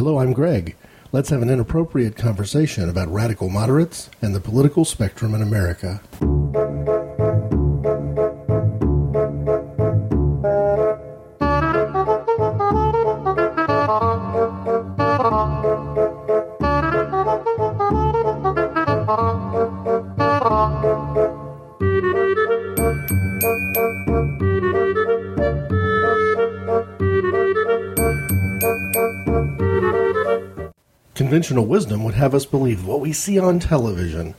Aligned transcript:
Hello, 0.00 0.18
I'm 0.18 0.32
Greg. 0.32 0.76
Let's 1.12 1.28
have 1.28 1.42
an 1.42 1.50
inappropriate 1.50 2.16
conversation 2.16 2.88
about 2.88 3.12
radical 3.12 3.50
moderates 3.50 4.08
and 4.22 4.34
the 4.34 4.40
political 4.40 4.86
spectrum 4.86 5.34
in 5.34 5.42
America. 5.42 6.00
Conventional 31.30 31.64
wisdom 31.64 32.02
would 32.02 32.14
have 32.14 32.34
us 32.34 32.44
believe 32.44 32.84
what 32.84 32.98
we 32.98 33.12
see 33.12 33.38
on 33.38 33.60
television 33.60 34.34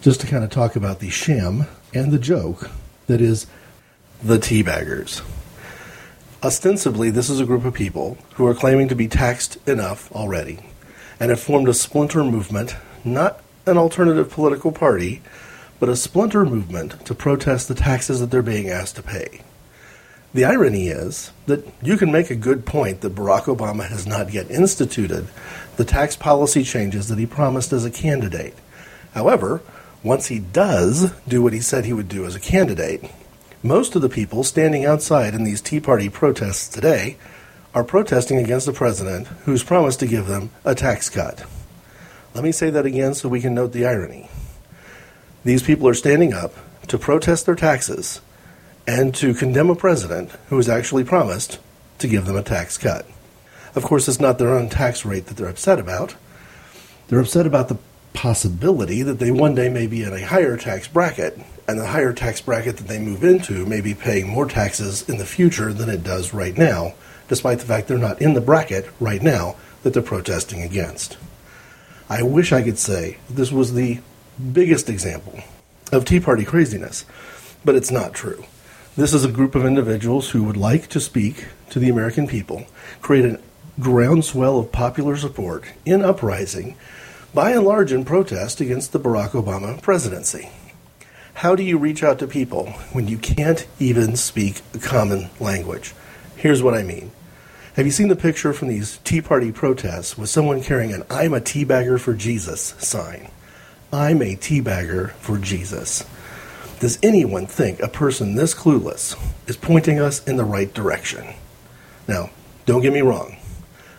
just 0.00 0.20
to 0.20 0.28
kind 0.28 0.44
of 0.44 0.50
talk 0.50 0.76
about 0.76 1.00
the 1.00 1.10
sham 1.10 1.66
and 1.92 2.12
the 2.12 2.20
joke 2.20 2.70
that 3.08 3.20
is 3.20 3.48
the 4.22 4.38
teabaggers. 4.38 5.22
Ostensibly, 6.44 7.10
this 7.10 7.28
is 7.28 7.40
a 7.40 7.46
group 7.46 7.64
of 7.64 7.74
people 7.74 8.16
who 8.34 8.46
are 8.46 8.54
claiming 8.54 8.86
to 8.86 8.94
be 8.94 9.08
taxed 9.08 9.56
enough 9.68 10.12
already 10.12 10.60
and 11.18 11.30
have 11.30 11.40
formed 11.40 11.68
a 11.68 11.74
splinter 11.74 12.22
movement, 12.22 12.76
not 13.02 13.42
an 13.66 13.76
alternative 13.76 14.30
political 14.30 14.70
party, 14.70 15.20
but 15.82 15.88
a 15.88 15.96
splinter 15.96 16.44
movement 16.44 17.04
to 17.04 17.12
protest 17.12 17.66
the 17.66 17.74
taxes 17.74 18.20
that 18.20 18.30
they're 18.30 18.40
being 18.40 18.68
asked 18.68 18.94
to 18.94 19.02
pay. 19.02 19.40
The 20.32 20.44
irony 20.44 20.86
is 20.86 21.32
that 21.46 21.66
you 21.82 21.96
can 21.96 22.12
make 22.12 22.30
a 22.30 22.36
good 22.36 22.64
point 22.64 23.00
that 23.00 23.16
Barack 23.16 23.46
Obama 23.46 23.88
has 23.88 24.06
not 24.06 24.32
yet 24.32 24.48
instituted 24.48 25.26
the 25.76 25.84
tax 25.84 26.14
policy 26.14 26.62
changes 26.62 27.08
that 27.08 27.18
he 27.18 27.26
promised 27.26 27.72
as 27.72 27.84
a 27.84 27.90
candidate. 27.90 28.54
However, 29.12 29.60
once 30.04 30.26
he 30.28 30.38
does 30.38 31.10
do 31.26 31.42
what 31.42 31.52
he 31.52 31.60
said 31.60 31.84
he 31.84 31.92
would 31.92 32.08
do 32.08 32.24
as 32.26 32.36
a 32.36 32.40
candidate, 32.40 33.10
most 33.64 33.96
of 33.96 34.02
the 34.02 34.08
people 34.08 34.44
standing 34.44 34.84
outside 34.84 35.34
in 35.34 35.42
these 35.42 35.60
Tea 35.60 35.80
Party 35.80 36.08
protests 36.08 36.68
today 36.68 37.16
are 37.74 37.82
protesting 37.82 38.38
against 38.38 38.66
the 38.66 38.72
president 38.72 39.26
who's 39.46 39.64
promised 39.64 39.98
to 39.98 40.06
give 40.06 40.28
them 40.28 40.50
a 40.64 40.76
tax 40.76 41.10
cut. 41.10 41.44
Let 42.36 42.44
me 42.44 42.52
say 42.52 42.70
that 42.70 42.86
again 42.86 43.14
so 43.14 43.28
we 43.28 43.40
can 43.40 43.52
note 43.52 43.72
the 43.72 43.84
irony. 43.84 44.28
These 45.44 45.62
people 45.62 45.88
are 45.88 45.94
standing 45.94 46.32
up 46.32 46.54
to 46.86 46.98
protest 46.98 47.46
their 47.46 47.54
taxes 47.56 48.20
and 48.86 49.14
to 49.16 49.34
condemn 49.34 49.70
a 49.70 49.74
president 49.74 50.30
who 50.48 50.56
has 50.56 50.68
actually 50.68 51.04
promised 51.04 51.58
to 51.98 52.08
give 52.08 52.26
them 52.26 52.36
a 52.36 52.42
tax 52.42 52.78
cut. 52.78 53.06
Of 53.74 53.82
course, 53.82 54.08
it's 54.08 54.20
not 54.20 54.38
their 54.38 54.54
own 54.54 54.68
tax 54.68 55.04
rate 55.04 55.26
that 55.26 55.36
they're 55.36 55.48
upset 55.48 55.78
about. 55.78 56.14
They're 57.08 57.20
upset 57.20 57.46
about 57.46 57.68
the 57.68 57.78
possibility 58.12 59.02
that 59.02 59.18
they 59.18 59.30
one 59.30 59.54
day 59.54 59.68
may 59.68 59.86
be 59.86 60.02
in 60.02 60.12
a 60.12 60.24
higher 60.24 60.56
tax 60.56 60.86
bracket 60.86 61.38
and 61.66 61.80
the 61.80 61.86
higher 61.86 62.12
tax 62.12 62.40
bracket 62.40 62.76
that 62.76 62.88
they 62.88 62.98
move 62.98 63.24
into 63.24 63.66
may 63.66 63.80
be 63.80 63.94
paying 63.94 64.28
more 64.28 64.46
taxes 64.46 65.08
in 65.08 65.18
the 65.18 65.26
future 65.26 65.72
than 65.72 65.88
it 65.88 66.04
does 66.04 66.34
right 66.34 66.56
now, 66.56 66.94
despite 67.28 67.58
the 67.58 67.66
fact 67.66 67.88
they're 67.88 67.98
not 67.98 68.20
in 68.20 68.34
the 68.34 68.40
bracket 68.40 68.88
right 69.00 69.22
now 69.22 69.56
that 69.82 69.94
they're 69.94 70.02
protesting 70.02 70.62
against. 70.62 71.16
I 72.08 72.22
wish 72.22 72.52
I 72.52 72.62
could 72.62 72.78
say 72.78 73.18
this 73.30 73.50
was 73.50 73.74
the 73.74 74.00
biggest 74.42 74.88
example 74.88 75.40
of 75.92 76.04
Tea 76.04 76.20
Party 76.20 76.44
craziness, 76.44 77.04
but 77.64 77.74
it's 77.74 77.90
not 77.90 78.14
true. 78.14 78.44
This 78.96 79.14
is 79.14 79.24
a 79.24 79.30
group 79.30 79.54
of 79.54 79.64
individuals 79.64 80.30
who 80.30 80.42
would 80.44 80.56
like 80.56 80.88
to 80.88 81.00
speak 81.00 81.46
to 81.70 81.78
the 81.78 81.88
American 81.88 82.26
people, 82.26 82.66
create 83.00 83.24
a 83.24 83.40
groundswell 83.80 84.58
of 84.58 84.72
popular 84.72 85.16
support 85.16 85.64
in 85.86 86.02
uprising, 86.02 86.76
by 87.32 87.52
and 87.52 87.64
large 87.64 87.92
in 87.92 88.04
protest 88.04 88.60
against 88.60 88.92
the 88.92 89.00
Barack 89.00 89.30
Obama 89.30 89.80
presidency. 89.80 90.50
How 91.34 91.56
do 91.56 91.62
you 91.62 91.78
reach 91.78 92.02
out 92.02 92.18
to 92.18 92.26
people 92.26 92.66
when 92.92 93.08
you 93.08 93.16
can't 93.16 93.66
even 93.78 94.16
speak 94.16 94.60
a 94.74 94.78
common 94.78 95.30
language? 95.40 95.94
Here's 96.36 96.62
what 96.62 96.74
I 96.74 96.82
mean. 96.82 97.10
Have 97.76 97.86
you 97.86 97.92
seen 97.92 98.08
the 98.08 98.16
picture 98.16 98.52
from 98.52 98.68
these 98.68 98.98
Tea 98.98 99.22
Party 99.22 99.50
protests 99.50 100.18
with 100.18 100.28
someone 100.28 100.62
carrying 100.62 100.92
an 100.92 101.04
I'm 101.08 101.32
a 101.32 101.40
teabagger 101.40 101.98
for 101.98 102.12
Jesus 102.12 102.74
sign? 102.78 103.30
I'm 103.94 104.22
a 104.22 104.36
teabagger 104.36 105.10
for 105.16 105.36
Jesus. 105.36 106.06
Does 106.80 106.98
anyone 107.02 107.46
think 107.46 107.78
a 107.80 107.88
person 107.88 108.34
this 108.34 108.54
clueless 108.54 109.14
is 109.46 109.58
pointing 109.58 110.00
us 110.00 110.26
in 110.26 110.36
the 110.38 110.46
right 110.46 110.72
direction? 110.72 111.34
Now, 112.08 112.30
don't 112.64 112.80
get 112.80 112.94
me 112.94 113.02
wrong. 113.02 113.36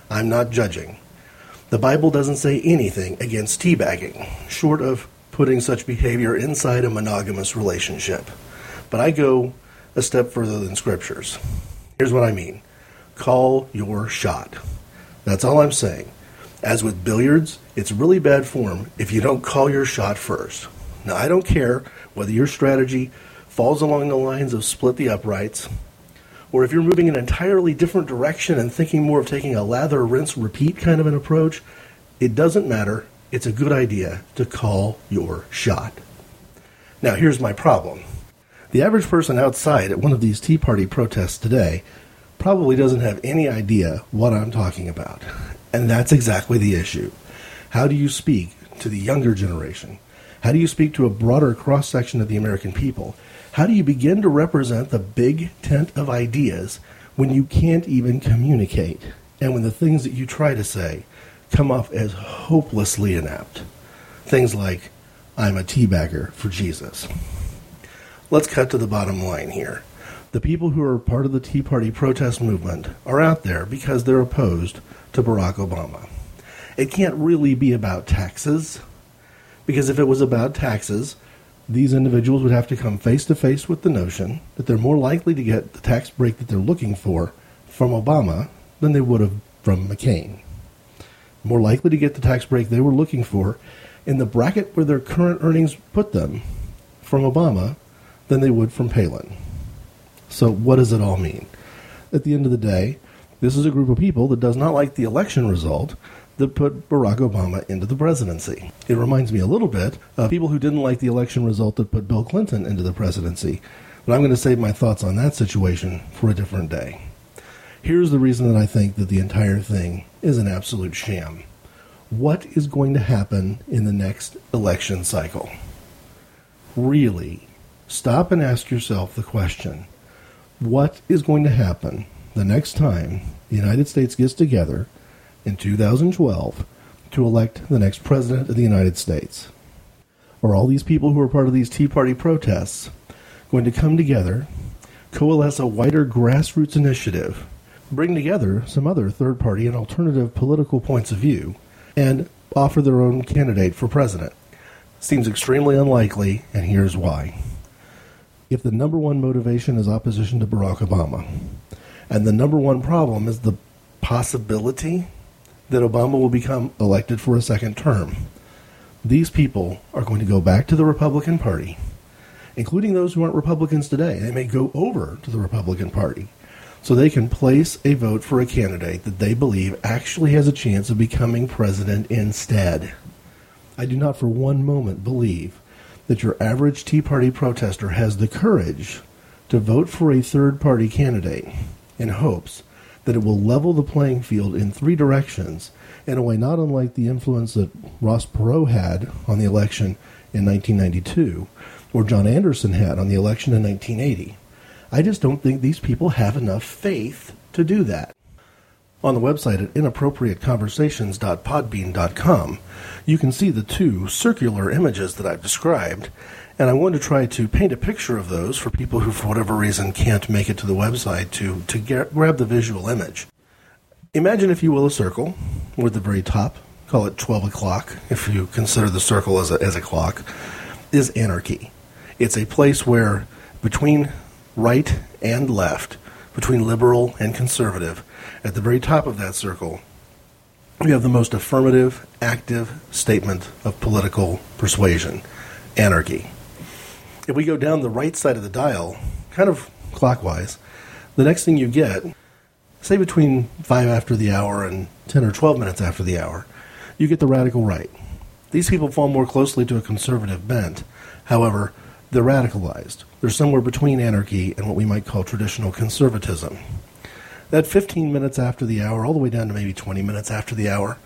I'm 0.10 0.30
not 0.30 0.50
judging. 0.50 0.98
The 1.70 1.78
Bible 1.78 2.10
doesn't 2.10 2.38
say 2.38 2.60
anything 2.62 3.22
against 3.22 3.62
teabagging, 3.62 4.28
short 4.50 4.82
of 4.82 5.08
putting 5.30 5.62
such 5.62 5.86
behavior 5.86 6.36
inside 6.36 6.86
a 6.86 6.90
monogamous 6.90 7.56
relationship. 7.56 8.32
But 8.90 9.00
I 9.00 9.12
go 9.12 9.54
a 9.96 10.02
step 10.02 10.32
further 10.32 10.58
than 10.58 10.76
scriptures. 10.76 11.38
Here's 12.00 12.12
what 12.12 12.24
I 12.24 12.32
mean 12.32 12.64
call 13.14 13.70
your 13.74 14.10
shot. 14.10 14.56
That's 15.24 15.44
all 15.44 15.62
I'm 15.62 15.72
saying. 15.72 16.10
As 16.64 16.82
with 16.82 17.04
billiards, 17.04 17.60
it's 17.76 17.92
really 17.92 18.20
bad 18.20 18.46
form 18.46 18.90
if 18.98 19.12
you 19.12 19.20
don't 19.20 19.44
call 19.44 19.70
your 19.70 19.84
shot 19.84 20.18
first. 20.18 20.70
Now, 21.04 21.18
I 21.18 21.28
don't 21.28 21.46
care 21.46 21.84
whether 22.14 22.32
your 22.32 22.48
strategy 22.48 23.12
falls 23.50 23.82
along 23.82 24.08
the 24.08 24.16
lines 24.16 24.54
of 24.54 24.64
split 24.64 24.96
the 24.96 25.10
uprights, 25.10 25.68
or 26.54 26.64
if 26.64 26.72
you're 26.72 26.82
moving 26.82 27.08
in 27.08 27.16
an 27.16 27.20
entirely 27.20 27.74
different 27.74 28.08
direction 28.08 28.58
and 28.58 28.72
thinking 28.72 29.04
more 29.04 29.20
of 29.20 29.28
taking 29.28 29.56
a 29.56 29.64
lather, 29.64 30.06
rinse, 30.06 30.38
repeat 30.38 30.78
kind 30.78 31.02
of 31.02 31.06
an 31.06 31.16
approach, 31.16 31.62
it 32.22 32.34
doesn't 32.34 32.70
matter 32.70 33.06
it's 33.30 33.46
a 33.46 33.52
good 33.52 33.74
idea 33.74 34.22
to 34.36 34.46
call 34.46 34.98
your 35.10 35.44
shot. 35.50 35.92
Now, 37.02 37.16
here's 37.16 37.42
my 37.42 37.52
problem. 37.52 38.04
The 38.72 38.84
average 38.84 39.10
person 39.10 39.38
outside 39.38 39.92
at 39.92 40.00
one 40.00 40.14
of 40.14 40.22
these 40.22 40.40
Tea 40.40 40.58
Party 40.58 40.88
protests 40.88 41.38
today 41.38 41.84
probably 42.40 42.78
doesn't 42.78 43.02
have 43.02 43.20
any 43.22 43.50
idea 43.50 44.06
what 44.12 44.34
I'm 44.34 44.52
talking 44.52 44.88
about. 44.88 45.22
And 45.74 45.90
that's 45.90 46.12
exactly 46.12 46.60
the 46.60 46.76
issue. 46.76 47.12
How 47.72 47.88
do 47.88 47.96
you 47.96 48.08
speak 48.08 48.52
to 48.80 48.90
the 48.90 49.00
younger 49.00 49.34
generation? 49.34 49.98
How 50.42 50.52
do 50.52 50.60
you 50.60 50.68
speak 50.68 50.94
to 50.94 51.06
a 51.06 51.10
broader 51.10 51.56
cross 51.56 51.90
section 51.90 52.22
of 52.22 52.28
the 52.28 52.38
American 52.38 52.72
people? 52.72 53.16
How 53.54 53.66
do 53.66 53.74
you 53.74 53.84
begin 53.84 54.22
to 54.22 54.30
represent 54.30 54.90
the 54.90 55.00
big 55.00 55.50
tent 55.62 55.92
of 55.96 56.10
ideas 56.10 56.80
when 57.16 57.32
you 57.32 57.46
can't 57.46 57.88
even 57.88 58.20
communicate? 58.20 59.02
And 59.42 59.54
when 59.54 59.64
the 59.64 59.72
things 59.72 60.04
that 60.04 60.14
you 60.14 60.26
try 60.26 60.54
to 60.54 60.64
say 60.64 61.06
come 61.52 61.72
off 61.72 61.92
as 61.92 62.14
hopelessly 62.14 63.16
inept. 63.16 63.62
Things 64.26 64.56
like, 64.56 64.90
I'm 65.38 65.58
a 65.58 65.64
teabagger 65.64 66.34
for 66.34 66.50
Jesus. 66.50 67.08
Let's 68.32 68.48
cut 68.48 68.70
to 68.72 68.78
the 68.78 68.88
bottom 68.88 69.24
line 69.24 69.52
here. 69.52 69.84
The 70.32 70.42
people 70.42 70.72
who 70.72 70.82
are 70.84 70.98
part 70.98 71.26
of 71.26 71.32
the 71.32 71.40
Tea 71.40 71.62
Party 71.62 71.92
protest 71.92 72.42
movement 72.42 72.88
are 73.06 73.22
out 73.22 73.44
there 73.44 73.66
because 73.66 74.04
they're 74.04 74.20
opposed 74.20 74.80
to 75.14 75.24
Barack 75.24 75.56
Obama. 75.56 76.08
It 76.78 76.92
can't 76.92 77.16
really 77.16 77.56
be 77.56 77.72
about 77.72 78.08
taxes, 78.08 78.82
because 79.66 79.90
if 79.90 80.00
it 80.00 80.06
was 80.06 80.22
about 80.22 80.56
taxes, 80.56 81.16
these 81.70 81.94
individuals 81.94 82.44
would 82.44 82.52
have 82.52 82.68
to 82.68 82.76
come 82.76 82.98
face 82.98 83.26
to 83.26 83.36
face 83.36 83.70
with 83.70 83.84
the 83.84 83.90
notion 83.90 84.42
that 84.56 84.66
they're 84.66 84.78
more 84.78 84.98
likely 84.98 85.34
to 85.34 85.44
get 85.44 85.74
the 85.74 85.82
tax 85.82 86.10
break 86.10 86.38
that 86.38 86.48
they're 86.48 86.58
looking 86.58 86.96
for 86.96 87.32
from 87.68 87.92
Obama 87.92 88.50
than 88.82 88.92
they 88.92 89.02
would 89.02 89.22
have 89.22 89.34
from 89.62 89.88
McCain 89.88 90.40
more 91.44 91.62
likely 91.62 91.90
to 91.90 91.98
get 91.98 92.16
the 92.16 92.22
tax 92.22 92.46
break 92.46 92.70
they 92.70 92.80
were 92.80 92.94
looking 92.94 93.24
for 93.24 93.58
in 94.06 94.18
the 94.18 94.26
bracket 94.26 94.76
where 94.76 94.86
their 94.86 95.00
current 95.00 95.40
earnings 95.44 95.76
put 95.94 96.12
them 96.12 96.42
from 97.02 97.22
Obama 97.22 97.76
than 98.28 98.42
they 98.42 98.50
would 98.50 98.72
from 98.72 98.90
Palin. 98.90 99.36
So, 100.30 100.50
what 100.50 100.78
does 100.78 100.92
it 100.92 101.02
all 101.02 101.18
mean? 101.18 101.46
At 102.12 102.24
the 102.24 102.34
end 102.34 102.46
of 102.46 102.52
the 102.52 102.58
day, 102.58 102.98
this 103.44 103.58
is 103.58 103.66
a 103.66 103.72
group 103.72 103.90
of 103.90 103.98
people 103.98 104.30
that 104.30 104.40
does 104.40 104.56
not 104.56 104.74
like 104.74 104.96
the 104.96 105.04
election 105.04 105.50
result 105.50 105.96
that 106.38 106.56
put 106.56 106.88
Barack 106.88 107.18
Obama 107.18 107.70
into 107.70 107.86
the 107.86 107.94
presidency. 107.94 108.72
It 108.88 108.96
reminds 108.96 109.34
me 109.34 109.42
a 109.42 109.46
little 109.46 109.68
bit 109.68 109.98
of 110.16 110.30
people 110.30 110.48
who 110.48 110.58
didn't 110.58 110.82
like 110.82 111.00
the 111.00 111.08
election 111.08 111.46
result 111.46 111.76
that 111.76 111.92
put 111.92 112.08
Bill 112.08 112.24
Clinton 112.24 112.66
into 112.66 112.84
the 112.84 112.94
presidency. 112.94 113.62
But 114.06 114.14
I'm 114.14 114.22
going 114.22 114.32
to 114.32 114.38
save 114.38 114.60
my 114.60 114.72
thoughts 114.72 115.04
on 115.04 115.18
that 115.18 115.36
situation 115.36 116.00
for 116.14 116.30
a 116.30 116.34
different 116.34 116.70
day. 116.70 117.02
Here's 117.82 118.12
the 118.12 118.18
reason 118.18 118.48
that 118.48 118.58
I 118.58 118.66
think 118.66 118.96
that 118.96 119.10
the 119.10 119.20
entire 119.20 119.60
thing 119.60 120.06
is 120.22 120.38
an 120.38 120.48
absolute 120.48 120.96
sham. 120.96 121.44
What 122.12 122.46
is 122.46 122.68
going 122.68 122.94
to 122.94 123.02
happen 123.02 123.60
in 123.68 123.84
the 123.84 123.92
next 123.92 124.38
election 124.54 125.04
cycle? 125.04 125.52
Really, 126.78 127.46
stop 127.90 128.32
and 128.32 128.42
ask 128.42 128.72
yourself 128.72 129.16
the 129.16 129.22
question 129.22 129.88
what 130.62 131.02
is 131.10 131.22
going 131.22 131.44
to 131.44 131.50
happen 131.50 132.06
the 132.36 132.46
next 132.46 132.78
time 132.78 133.22
the 133.50 133.56
United 133.56 133.88
States 133.88 134.16
gets 134.16 134.34
together 134.34 134.88
in 135.46 135.56
2012 135.56 136.66
to 137.12 137.26
elect 137.26 137.70
the 137.70 137.80
next 137.80 138.04
president 138.04 138.50
of 138.50 138.56
the 138.56 138.64
United 138.64 138.98
States? 138.98 139.50
Are 140.42 140.56
all 140.56 140.68
these 140.68 140.84
people 140.84 141.14
who 141.14 141.20
are 141.22 141.28
part 141.28 141.48
of 141.48 141.54
these 141.54 141.70
Tea 141.70 141.88
Party 141.88 142.14
protests 142.14 142.90
going 143.52 143.64
to 143.64 143.72
come 143.72 143.98
together, 143.98 144.48
coalesce 145.12 145.60
a 145.60 145.68
wider 145.68 146.06
grassroots 146.06 146.76
initiative 146.76 147.46
bring 147.92 148.16
together 148.16 148.64
some 148.66 148.88
other 148.88 149.10
third 149.10 149.40
party 149.40 149.68
and 149.68 149.76
alternative 149.76 150.34
political 150.34 150.82
points 150.82 151.12
of 151.12 151.18
view 151.20 151.56
and 151.96 152.28
offer 152.56 152.82
their 152.82 153.02
own 153.02 153.24
candidate 153.24 153.76
for 153.76 153.88
president. 153.88 154.34
Seems 155.00 155.28
extremely 155.28 155.76
unlikely, 155.76 156.44
and 156.54 156.66
here's 156.66 156.98
why. 156.98 157.40
if 158.50 158.62
the 158.62 158.72
number 158.72 158.98
one 158.98 159.20
motivation 159.20 159.78
is 159.78 159.88
opposition 159.88 160.40
to 160.40 160.46
Barack 160.46 160.78
Obama, 160.78 161.28
and 162.10 162.26
the 162.26 162.34
number 162.34 162.58
one 162.58 162.82
problem 162.82 163.28
is 163.28 163.40
the 163.40 163.56
possibility 164.02 165.08
that 165.70 165.82
Obama 165.82 166.20
will 166.20 166.30
become 166.30 166.72
elected 166.80 167.20
for 167.20 167.36
a 167.36 167.42
second 167.42 167.78
term, 167.78 168.16
these 169.04 169.30
people 169.30 169.82
are 169.94 170.04
going 170.04 170.20
to 170.20 170.26
go 170.26 170.40
back 170.40 170.68
to 170.68 170.76
the 170.76 170.86
Republican 170.86 171.40
Party, 171.40 171.78
including 172.56 172.94
those 172.94 173.14
who 173.14 173.24
aren't 173.24 173.36
Republicans 173.36 173.90
today. 173.90 174.20
They 174.20 174.32
may 174.32 174.46
go 174.46 174.72
over 174.74 175.18
to 175.24 175.32
the 175.32 175.40
Republican 175.40 175.90
Party 175.90 176.28
so 176.82 176.94
they 176.94 177.10
can 177.10 177.30
place 177.30 177.80
a 177.86 177.94
vote 177.94 178.24
for 178.24 178.42
a 178.42 178.46
candidate 178.46 179.04
that 179.04 179.20
they 179.20 179.34
believe 179.34 179.80
actually 179.84 180.32
has 180.32 180.48
a 180.48 180.52
chance 180.52 180.90
of 180.90 180.98
becoming 180.98 181.48
president 181.48 182.08
instead. 182.12 182.94
I 183.78 183.86
do 183.86 183.96
not 183.96 184.18
for 184.18 184.28
one 184.28 184.66
moment 184.66 185.04
believe 185.04 185.60
that 186.08 186.22
your 186.22 186.36
average 186.42 186.84
Tea 186.84 187.02
Party 187.02 187.32
protester 187.32 187.90
has 187.90 188.18
the 188.18 188.28
courage 188.28 189.02
to 189.50 189.60
vote 189.60 189.90
for 189.90 190.12
a 190.12 190.22
third 190.22 190.60
party 190.60 190.90
candidate 190.90 191.48
in 191.98 192.10
hopes 192.10 192.64
that 193.06 193.16
it 193.16 193.24
will 193.24 193.40
level 193.40 193.74
the 193.74 193.84
playing 193.84 194.22
field 194.22 194.56
in 194.56 194.72
three 194.72 194.96
directions 194.96 195.72
in 196.08 196.18
a 196.18 196.22
way 196.22 196.38
not 196.38 196.60
unlike 196.60 196.94
the 196.94 197.08
influence 197.08 197.54
that 197.54 197.70
Ross 198.02 198.26
Perot 198.26 198.70
had 198.70 199.10
on 199.28 199.40
the 199.40 199.46
election 199.46 199.98
in 200.34 200.46
1992 200.46 201.48
or 201.94 202.04
John 202.04 202.28
Anderson 202.28 202.74
had 202.74 203.00
on 203.00 203.08
the 203.08 203.16
election 203.16 203.54
in 203.54 203.64
1980. 203.64 204.36
I 204.92 205.02
just 205.02 205.22
don't 205.22 205.42
think 205.42 205.62
these 205.62 205.80
people 205.80 206.10
have 206.10 206.36
enough 206.38 206.64
faith 206.64 207.34
to 207.54 207.64
do 207.64 207.84
that. 207.86 208.14
On 209.04 209.16
the 209.16 209.22
website 209.22 209.62
at 209.62 209.74
inappropriateconversations.podbean.com, 209.74 212.60
you 213.06 213.18
can 213.18 213.34
see 213.34 213.50
the 213.50 213.64
two 213.64 214.08
circular 214.08 214.72
images 214.72 215.16
that 215.16 215.26
I've 215.26 215.42
described, 215.42 216.10
and 216.60 216.70
I 216.70 216.74
want 216.74 216.94
to 216.94 217.00
try 217.00 217.26
to 217.26 217.48
paint 217.48 217.72
a 217.72 217.78
picture 217.78 218.18
of 218.18 218.30
those 218.30 218.58
for 218.58 218.70
people 218.70 219.00
who, 219.02 219.12
for 219.12 219.28
whatever 219.28 219.56
reason, 219.56 219.92
can't 219.92 220.30
make 220.30 220.50
it 220.50 220.58
to 220.60 220.68
the 220.68 220.74
website 220.74 221.32
to, 221.32 221.62
to 221.62 221.80
get, 221.80 222.14
grab 222.14 222.38
the 222.38 222.46
visual 222.46 222.90
image. 222.90 223.28
Imagine, 224.14 224.52
if 224.52 224.62
you 224.62 224.72
will, 224.72 224.86
a 224.86 224.92
circle 224.92 225.36
with 225.76 225.94
the 225.94 226.00
very 226.00 226.22
top, 226.22 226.58
call 226.88 227.08
it 227.08 227.18
12 227.18 227.46
o'clock, 227.46 227.98
if 228.10 228.28
you 228.28 228.46
consider 228.48 228.90
the 228.90 229.00
circle 229.00 229.40
as 229.40 229.50
a, 229.50 229.56
as 229.62 229.76
a 229.76 229.82
clock, 229.82 230.24
is 230.92 231.10
anarchy. 231.12 231.72
It's 232.20 232.38
a 232.38 232.46
place 232.46 232.86
where 232.86 233.26
between 233.64 234.12
right 234.56 235.00
and 235.22 235.50
left, 235.50 235.98
between 236.36 236.68
liberal 236.68 237.16
and 237.20 237.34
conservative, 237.34 238.04
at 238.44 238.54
the 238.54 238.62
very 238.62 238.80
top 238.80 239.08
of 239.08 239.18
that 239.18 239.34
circle, 239.34 239.82
we 240.80 240.92
have 240.92 241.02
the 241.02 241.10
most 241.10 241.34
affirmative, 241.34 242.06
active 242.22 242.82
statement 242.92 243.50
of 243.64 243.80
political 243.80 244.40
persuasion 244.58 245.24
anarchy. 245.76 246.30
If 247.26 247.38
we 247.38 247.46
go 247.46 247.56
down 247.56 247.80
the 247.80 247.90
right 247.90 248.16
side 248.18 248.36
of 248.36 248.44
the 248.44 248.50
dial, 248.50 248.98
kind 249.32 249.48
of 249.48 249.70
clockwise, 249.94 250.58
the 251.16 251.24
next 251.24 251.46
thing 251.46 251.56
you 251.56 251.70
get, 251.70 252.04
say 252.82 252.98
between 252.98 253.46
5 253.64 253.88
after 253.88 254.18
the 254.18 254.32
hour 254.32 254.66
and 254.66 254.88
10 255.08 255.24
or 255.24 255.32
12 255.32 255.58
minutes 255.58 255.80
after 255.80 256.04
the 256.04 256.20
hour, 256.20 256.46
you 256.98 257.08
get 257.08 257.22
the 257.22 257.28
radical 257.28 257.64
right. 257.64 257.90
These 258.52 258.70
people 258.70 258.92
fall 258.92 259.08
more 259.08 259.26
closely 259.26 259.64
to 259.66 259.78
a 259.78 259.82
conservative 259.82 260.50
bent. 260.50 260.84
However, 261.26 261.72
they're 262.12 262.24
radicalized. 262.24 263.06
They're 263.22 263.30
somewhere 263.30 263.62
between 263.62 264.02
anarchy 264.02 264.54
and 264.58 264.68
what 264.68 264.76
we 264.76 264.86
might 264.86 265.06
call 265.06 265.24
traditional 265.24 265.72
conservatism. 265.72 266.58
That 267.52 267.66
15 267.66 268.12
minutes 268.12 268.38
after 268.38 268.66
the 268.66 268.82
hour, 268.82 269.06
all 269.06 269.14
the 269.14 269.20
way 269.20 269.30
down 269.30 269.48
to 269.48 269.54
maybe 269.54 269.74
20 269.74 270.02
minutes 270.02 270.30
after 270.30 270.56
the 270.56 270.68
hour, 270.68 270.98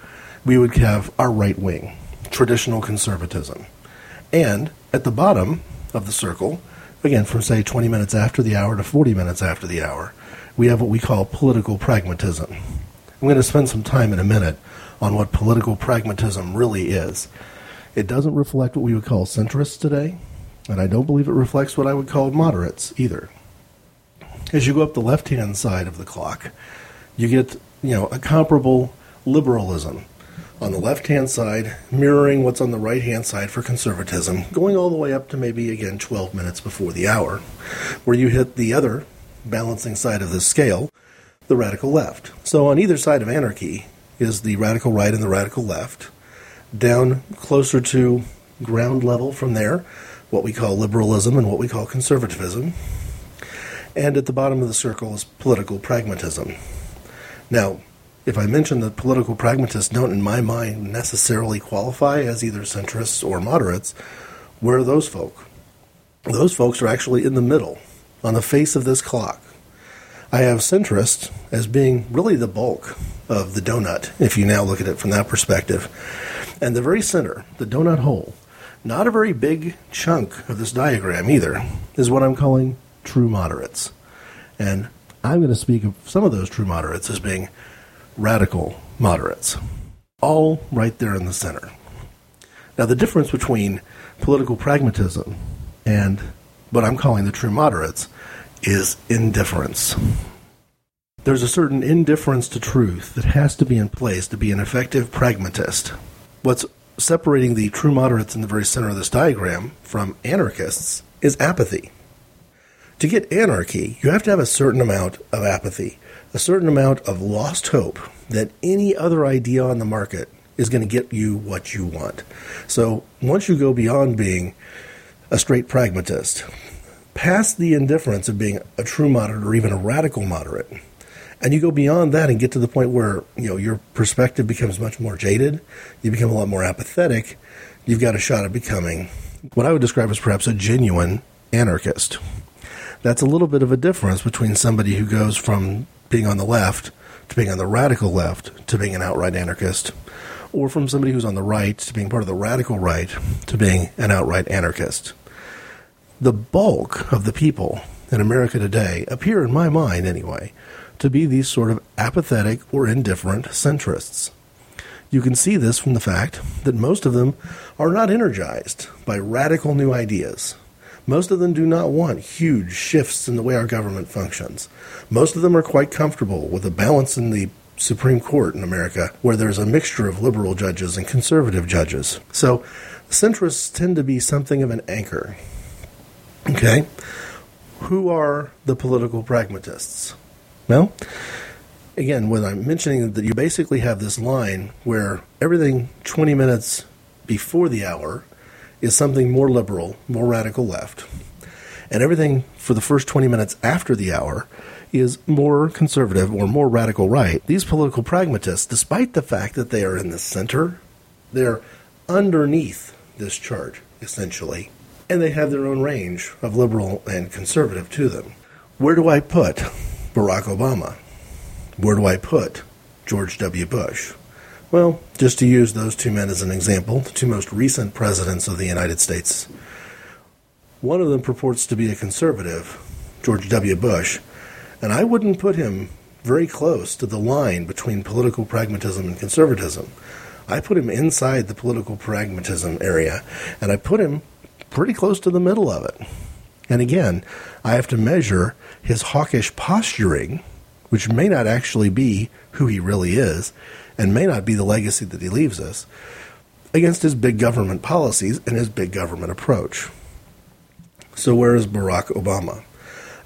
we 0.44 0.58
would 0.58 0.76
have 0.78 1.14
our 1.20 1.32
right 1.32 1.60
wing, 1.60 1.96
traditional 2.32 2.82
conservatism. 2.82 3.68
And 4.34 4.72
at 4.92 5.04
the 5.04 5.12
bottom 5.12 5.62
of 5.94 6.06
the 6.06 6.12
circle, 6.12 6.62
again, 7.04 7.26
from 7.26 7.42
say 7.42 7.64
20 7.64 7.88
minutes 7.88 8.14
after 8.14 8.42
the 8.42 8.56
hour 8.56 8.76
to 8.76 8.84
40 8.84 9.14
minutes 9.14 9.42
after 9.42 9.68
the 9.68 9.82
hour, 9.82 10.14
we 10.56 10.68
have 10.68 10.82
what 10.82 10.90
we 10.90 11.00
call 11.00 11.26
political 11.26 11.78
pragmatism. 11.78 12.52
I'm 12.52 13.28
going 13.28 13.36
to 13.36 13.44
spend 13.44 13.70
some 13.70 13.84
time 13.84 14.14
in 14.14 14.20
a 14.20 14.24
minute 14.24 14.58
on 15.02 15.16
what 15.16 15.32
political 15.32 15.76
pragmatism 15.76 16.56
really 16.56 16.90
is. 16.90 17.28
It 17.96 18.08
doesn't 18.08 18.36
reflect 18.36 18.76
what 18.76 18.84
we 18.84 18.94
would 18.94 19.06
call 19.06 19.26
centrists 19.26 19.80
today, 19.80 20.18
and 20.70 20.80
I 20.82 20.88
don't 20.88 21.06
believe 21.06 21.28
it 21.28 21.34
reflects 21.34 21.78
what 21.78 21.88
I 21.88 21.94
would 21.94 22.08
call 22.08 22.32
moderates 22.32 22.94
either. 22.98 23.30
As 24.54 24.66
you 24.66 24.74
go 24.74 24.82
up 24.82 24.94
the 24.94 25.02
left 25.02 25.30
hand 25.30 25.58
side 25.58 25.88
of 25.88 25.98
the 25.98 26.06
clock, 26.06 26.52
you 27.16 27.28
get 27.28 27.56
you 27.84 27.92
know 27.92 28.08
a 28.08 28.20
comparable 28.20 28.94
liberalism 29.26 30.06
on 30.60 30.72
the 30.72 30.80
left 30.80 31.08
hand 31.08 31.30
side, 31.30 31.76
mirroring 31.92 32.44
what's 32.44 32.62
on 32.62 32.72
the 32.72 32.78
right 32.78 33.02
hand 33.02 33.26
side 33.26 33.52
for 33.52 33.62
conservatism, 33.62 34.44
going 34.52 34.76
all 34.76 34.90
the 34.90 34.96
way 34.96 35.14
up 35.14 35.30
to 35.30 35.38
maybe 35.38 35.72
again 35.72 35.98
12 35.98 36.34
minutes 36.34 36.60
before 36.60 36.92
the 36.92 37.08
hour, 37.08 37.38
where 38.06 38.18
you 38.18 38.30
hit 38.30 38.56
the 38.56 38.74
other 38.74 39.06
balancing 39.46 39.96
side 39.96 40.22
of 40.22 40.32
the 40.32 40.42
scale, 40.42 40.90
the 41.48 41.56
radical 41.56 41.92
left. 41.92 42.32
So 42.46 42.68
on 42.68 42.80
either 42.80 42.98
side 42.98 43.22
of 43.22 43.30
anarchy 43.30 43.86
is 44.20 44.42
the 44.42 44.56
radical 44.56 44.92
right 44.92 45.14
and 45.14 45.22
the 45.22 45.30
radical 45.30 45.64
left. 45.64 46.10
Down 46.78 47.24
closer 47.36 47.80
to 47.80 48.24
ground 48.64 49.04
level 49.04 49.32
from 49.32 49.54
there 49.54 49.86
what 50.30 50.44
we 50.44 50.52
call 50.52 50.78
liberalism 50.78 51.38
and 51.38 51.48
what 51.48 51.60
we 51.60 51.68
call 51.68 51.86
conservatism. 51.86 52.74
And 53.96 54.18
at 54.18 54.26
the 54.26 54.34
bottom 54.34 54.62
of 54.62 54.68
the 54.68 54.74
circle 54.74 55.14
is 55.14 55.24
political 55.24 55.80
pragmatism. 55.80 56.56
Now, 57.50 57.80
if 58.28 58.38
I 58.38 58.46
mention 58.46 58.82
that 58.82 58.98
political 58.98 59.38
pragmatists 59.38 59.90
don't, 59.90 60.12
in 60.12 60.22
my 60.22 60.42
mind, 60.42 60.92
necessarily 60.92 61.62
qualify 61.62 62.20
as 62.24 62.44
either 62.44 62.60
centrists 62.60 63.26
or 63.26 63.40
moderates, 63.40 63.94
where 64.60 64.80
are 64.80 64.84
those 64.84 65.08
folk? 65.08 65.46
Those 66.24 66.54
folks 66.54 66.82
are 66.82 66.88
actually 66.88 67.24
in 67.24 67.36
the 67.36 67.42
middle, 67.42 67.80
on 68.26 68.34
the 68.34 68.42
face 68.42 68.76
of 68.76 68.84
this 68.84 69.02
clock. 69.02 69.42
I 70.30 70.40
have 70.40 70.58
centrists 70.58 71.32
as 71.54 71.68
being 71.68 72.06
really 72.12 72.36
the 72.36 72.50
bulk 72.50 72.98
of 73.30 73.54
the 73.54 73.62
donut, 73.62 74.12
if 74.20 74.38
you 74.38 74.46
now 74.46 74.62
look 74.62 74.82
at 74.82 74.90
it 74.90 74.98
from 74.98 75.12
that 75.12 75.30
perspective. 75.30 75.88
And 76.60 76.76
the 76.76 76.82
very 76.82 77.02
center, 77.02 77.46
the 77.60 77.66
donut 77.66 78.00
hole, 78.00 78.34
not 78.84 79.08
a 79.08 79.12
very 79.12 79.32
big 79.32 79.78
chunk 79.90 80.50
of 80.50 80.58
this 80.58 80.74
diagram 80.74 81.30
either, 81.30 81.66
is 81.96 82.12
what 82.12 82.24
I'm 82.24 82.36
calling 82.36 82.76
true 83.06 83.30
moderates. 83.30 83.94
And 84.60 84.90
I'm 85.24 85.40
going 85.40 85.48
to 85.48 85.56
speak 85.56 85.86
of 85.86 85.96
some 86.04 86.26
of 86.26 86.34
those 86.34 86.50
true 86.50 86.66
moderates 86.66 87.10
as 87.10 87.22
being 87.22 87.48
radical 88.18 88.80
moderates, 89.00 89.58
all 90.22 90.62
right 90.72 90.98
there 90.98 91.16
in 91.16 91.26
the 91.26 91.34
center. 91.34 91.72
Now, 92.78 92.86
the 92.86 92.96
difference 92.96 93.32
between 93.32 93.82
political 94.22 94.56
pragmatism 94.56 95.36
and 95.86 96.20
what 96.72 96.84
I'm 96.84 96.98
calling 96.98 97.26
the 97.26 97.32
true 97.32 97.52
moderates 97.52 98.08
is 98.64 98.98
indifference. 99.10 99.96
There's 101.24 101.44
a 101.44 101.48
certain 101.48 101.84
indifference 101.84 102.48
to 102.50 102.60
truth 102.60 103.14
that 103.16 103.26
has 103.26 103.56
to 103.58 103.66
be 103.66 103.78
in 103.78 103.90
place 103.90 104.28
to 104.28 104.38
be 104.38 104.52
an 104.52 104.60
effective 104.60 105.12
pragmatist. 105.12 105.90
What's 106.42 106.66
separating 106.98 107.54
the 107.54 107.70
true 107.70 107.92
moderates 107.92 108.36
in 108.36 108.42
the 108.42 108.48
very 108.48 108.66
center 108.66 108.90
of 108.90 108.96
this 108.96 109.10
diagram 109.10 109.72
from 109.84 110.18
anarchists 110.24 111.04
is 111.22 111.38
apathy. 111.40 111.92
To 113.00 113.08
get 113.08 113.32
anarchy, 113.32 114.00
you 114.02 114.10
have 114.10 114.24
to 114.24 114.30
have 114.30 114.40
a 114.40 114.46
certain 114.46 114.82
amount 114.82 115.18
of 115.32 115.44
apathy, 115.44 116.00
a 116.38 116.40
certain 116.40 116.68
amount 116.68 117.00
of 117.08 117.20
lost 117.20 117.70
hope 117.70 117.98
that 118.30 118.52
any 118.62 118.96
other 118.96 119.26
idea 119.26 119.64
on 119.64 119.80
the 119.80 119.86
market 119.86 120.30
is 120.56 120.70
going 120.70 120.84
to 120.84 120.88
get 120.88 121.12
you 121.12 121.36
what 121.36 121.74
you 121.74 121.84
want. 121.84 122.22
So 122.68 123.04
once 123.24 123.50
you 123.50 123.58
go 123.58 123.74
beyond 123.74 124.18
being 124.18 124.54
a 125.32 125.40
straight 125.40 125.68
pragmatist, 125.68 126.46
past 127.16 127.58
the 127.58 127.74
indifference 127.74 128.30
of 128.30 128.38
being 128.38 128.60
a 128.78 128.84
true 128.84 129.10
moderate 129.10 129.44
or 129.44 129.56
even 129.56 129.72
a 129.72 129.78
radical 129.78 130.28
moderate, 130.28 130.72
and 131.42 131.56
you 131.56 131.60
go 131.60 131.72
beyond 131.72 132.14
that 132.14 132.30
and 132.30 132.40
get 132.40 132.52
to 132.52 132.60
the 132.60 132.68
point 132.68 132.92
where 132.92 133.24
you 133.36 133.48
know 133.48 133.58
your 133.58 133.80
perspective 133.96 134.46
becomes 134.46 134.80
much 134.80 135.00
more 135.00 135.18
jaded 135.18 135.60
you 136.02 136.10
become 136.10 136.32
a 136.32 136.34
lot 136.34 136.48
more 136.48 136.64
apathetic 136.64 137.38
you've 137.86 138.00
got 138.00 138.16
a 138.16 138.20
shot 138.20 138.44
at 138.44 138.52
becoming 138.52 139.08
what 139.54 139.64
i 139.64 139.72
would 139.72 139.82
describe 139.82 140.10
as 140.10 140.20
perhaps 140.20 140.48
a 140.48 140.54
genuine 140.54 141.22
anarchist 141.54 142.18
that's 143.04 143.22
a 143.22 143.26
little 143.28 143.48
bit 143.48 143.62
of 143.62 143.72
a 143.72 143.78
difference 143.78 144.24
between 144.24 144.56
somebody 144.56 144.96
who 144.96 145.06
goes 145.06 145.38
from 145.38 145.86
being 146.10 146.26
on 146.26 146.38
the 146.38 146.46
left 146.46 146.92
to 147.30 147.36
being 147.36 147.50
on 147.50 147.58
the 147.58 147.68
radical 147.68 148.12
left 148.12 148.68
to 148.68 148.78
being 148.78 148.96
an 148.96 149.02
outright 149.02 149.36
anarchist 149.36 149.92
or 150.54 150.70
from 150.70 150.88
somebody 150.88 151.12
who's 151.12 151.26
on 151.26 151.36
the 151.36 151.44
right 151.44 151.78
to 151.78 151.94
being 151.94 152.10
part 152.10 152.24
of 152.24 152.28
the 152.28 152.34
radical 152.34 152.80
right 152.80 153.10
to 153.46 153.58
being 153.58 153.90
an 153.98 154.12
outright 154.12 154.48
anarchist 154.48 155.14
the 156.22 156.34
bulk 156.34 157.12
of 157.12 157.26
the 157.26 157.34
people 157.34 157.82
in 158.12 158.22
america 158.22 158.58
today 158.58 159.06
appear 159.08 159.44
in 159.44 159.52
my 159.52 159.70
mind 159.70 160.06
anyway 160.06 160.52
to 161.00 161.10
be 161.10 161.26
these 161.26 161.48
sort 161.48 161.72
of 161.72 161.84
apathetic 161.98 162.62
or 162.74 162.88
indifferent 162.88 163.46
centrists. 163.48 164.32
You 165.10 165.22
can 165.22 165.36
see 165.36 165.58
this 165.58 165.80
from 165.80 165.94
the 165.94 166.00
fact 166.00 166.42
that 166.64 166.76
most 166.76 167.06
of 167.06 167.14
them 167.14 167.36
are 167.80 167.92
not 167.92 168.10
energized 168.10 168.88
by 169.06 169.18
radical 169.18 169.74
new 169.74 169.94
ideas. 169.94 170.56
Most 171.08 171.32
of 171.32 171.40
them 171.40 171.54
do 171.54 171.66
not 171.66 171.90
want 171.90 172.20
huge 172.20 172.74
shifts 172.74 173.28
in 173.28 173.36
the 173.36 173.42
way 173.42 173.56
our 173.56 173.66
government 173.66 174.10
functions. 174.10 174.70
Most 175.10 175.36
of 175.36 175.42
them 175.42 175.58
are 175.58 175.64
quite 175.64 175.90
comfortable 175.90 176.48
with 176.48 176.66
a 176.66 176.72
balance 176.72 177.18
in 177.18 177.32
the 177.32 177.50
Supreme 177.78 178.20
Court 178.20 178.54
in 178.54 178.64
America 178.64 179.12
where 179.22 179.36
there's 179.36 179.58
a 179.58 179.66
mixture 179.66 180.08
of 180.08 180.22
liberal 180.22 180.54
judges 180.54 180.98
and 180.98 181.08
conservative 181.08 181.66
judges. 181.66 182.20
So 182.32 182.60
centrists 183.10 183.74
tend 183.74 183.96
to 183.96 184.04
be 184.04 184.20
something 184.20 184.62
of 184.62 184.70
an 184.70 184.82
anchor. 184.88 185.36
Okay? 186.50 186.86
who 187.82 188.10
are 188.10 188.52
the 188.66 188.76
political 188.76 189.24
pragmatists? 189.24 190.16
Well, 190.68 190.92
again, 191.96 192.30
when 192.30 192.44
I'm 192.44 192.66
mentioning 192.66 193.14
that 193.14 193.26
you 193.26 193.34
basically 193.34 193.80
have 193.80 194.00
this 194.00 194.20
line 194.20 194.72
where 194.84 195.22
everything 195.42 195.90
20 196.04 196.34
minutes 196.34 196.86
before 197.26 197.70
the 197.70 197.86
hour 197.86 198.24
is 198.82 198.96
something 198.96 199.32
more 199.32 199.50
liberal, 199.50 199.96
more 200.08 200.26
radical 200.26 200.66
left, 200.66 201.06
and 201.90 202.04
everything 202.04 202.44
for 202.56 202.74
the 202.74 202.82
first 202.82 203.08
20 203.08 203.28
minutes 203.28 203.58
after 203.64 203.96
the 203.96 204.12
hour 204.12 204.48
is 204.94 205.18
more 205.28 205.70
conservative 205.70 206.34
or 206.34 206.48
more 206.48 206.70
radical 206.70 207.10
right. 207.10 207.46
These 207.48 207.66
political 207.66 208.04
pragmatists, 208.04 208.66
despite 208.66 209.14
the 209.14 209.22
fact 209.22 209.56
that 209.56 209.70
they 209.70 209.84
are 209.84 209.98
in 209.98 210.10
the 210.10 210.20
center, 210.20 210.80
they're 211.34 211.62
underneath 212.08 212.96
this 213.18 213.38
chart, 213.38 213.82
essentially, 214.02 214.70
and 215.10 215.22
they 215.22 215.32
have 215.32 215.52
their 215.52 215.66
own 215.66 215.82
range 215.82 216.34
of 216.42 216.56
liberal 216.56 217.02
and 217.06 217.32
conservative 217.32 217.90
to 217.92 218.10
them. 218.10 218.34
Where 218.78 218.96
do 218.96 219.10
I 219.10 219.20
put 219.20 219.58
Barack 220.14 220.44
Obama? 220.44 220.96
Where 221.78 221.96
do 221.96 222.06
I 222.06 222.18
put 222.18 222.64
George 223.06 223.38
W. 223.40 223.66
Bush? 223.66 224.14
Well, 224.70 225.00
just 225.18 225.40
to 225.40 225.48
use 225.48 225.72
those 225.72 225.96
two 225.96 226.12
men 226.12 226.30
as 226.30 226.42
an 226.42 226.52
example, 226.52 227.00
the 227.00 227.12
two 227.12 227.26
most 227.26 227.54
recent 227.54 227.94
presidents 227.94 228.50
of 228.50 228.58
the 228.58 228.66
United 228.66 229.00
States, 229.00 229.48
one 230.82 231.00
of 231.00 231.08
them 231.08 231.22
purports 231.22 231.66
to 231.68 231.78
be 231.78 231.90
a 231.90 231.96
conservative, 231.96 232.78
George 233.24 233.48
W. 233.48 233.78
Bush, 233.78 234.20
and 234.82 234.92
I 234.92 235.06
wouldn't 235.06 235.40
put 235.40 235.56
him 235.56 235.88
very 236.24 236.48
close 236.48 236.98
to 236.98 237.06
the 237.06 237.18
line 237.18 237.64
between 237.64 238.04
political 238.04 238.44
pragmatism 238.44 239.06
and 239.08 239.18
conservatism. 239.18 239.90
I 240.50 240.60
put 240.60 240.78
him 240.78 240.90
inside 240.90 241.48
the 241.48 241.56
political 241.56 241.96
pragmatism 241.96 242.80
area, 242.82 243.24
and 243.62 243.72
I 243.72 243.78
put 243.78 244.02
him 244.02 244.22
pretty 244.70 244.94
close 244.94 245.22
to 245.22 245.30
the 245.30 245.40
middle 245.40 245.72
of 245.72 245.86
it. 245.86 245.96
And 246.68 246.82
again, 246.82 247.24
I 247.64 247.76
have 247.76 247.88
to 247.88 247.98
measure 247.98 248.54
his 248.82 249.02
hawkish 249.02 249.56
posturing, 249.56 250.44
which 250.90 251.08
may 251.10 251.30
not 251.30 251.48
actually 251.48 251.90
be 251.90 252.30
who 252.52 252.68
he 252.68 252.82
really 252.82 253.14
is, 253.14 253.54
and 253.98 254.14
may 254.14 254.26
not 254.26 254.46
be 254.46 254.54
the 254.54 254.64
legacy 254.64 255.06
that 255.06 255.22
he 255.22 255.30
leaves 255.30 255.60
us, 255.60 255.86
against 256.74 257.02
his 257.02 257.16
big 257.16 257.40
government 257.40 257.82
policies 257.82 258.40
and 258.46 258.56
his 258.56 258.70
big 258.70 258.92
government 258.92 259.32
approach. 259.32 259.90
So, 261.16 261.34
where 261.34 261.56
is 261.56 261.66
Barack 261.66 262.08
Obama? 262.08 262.64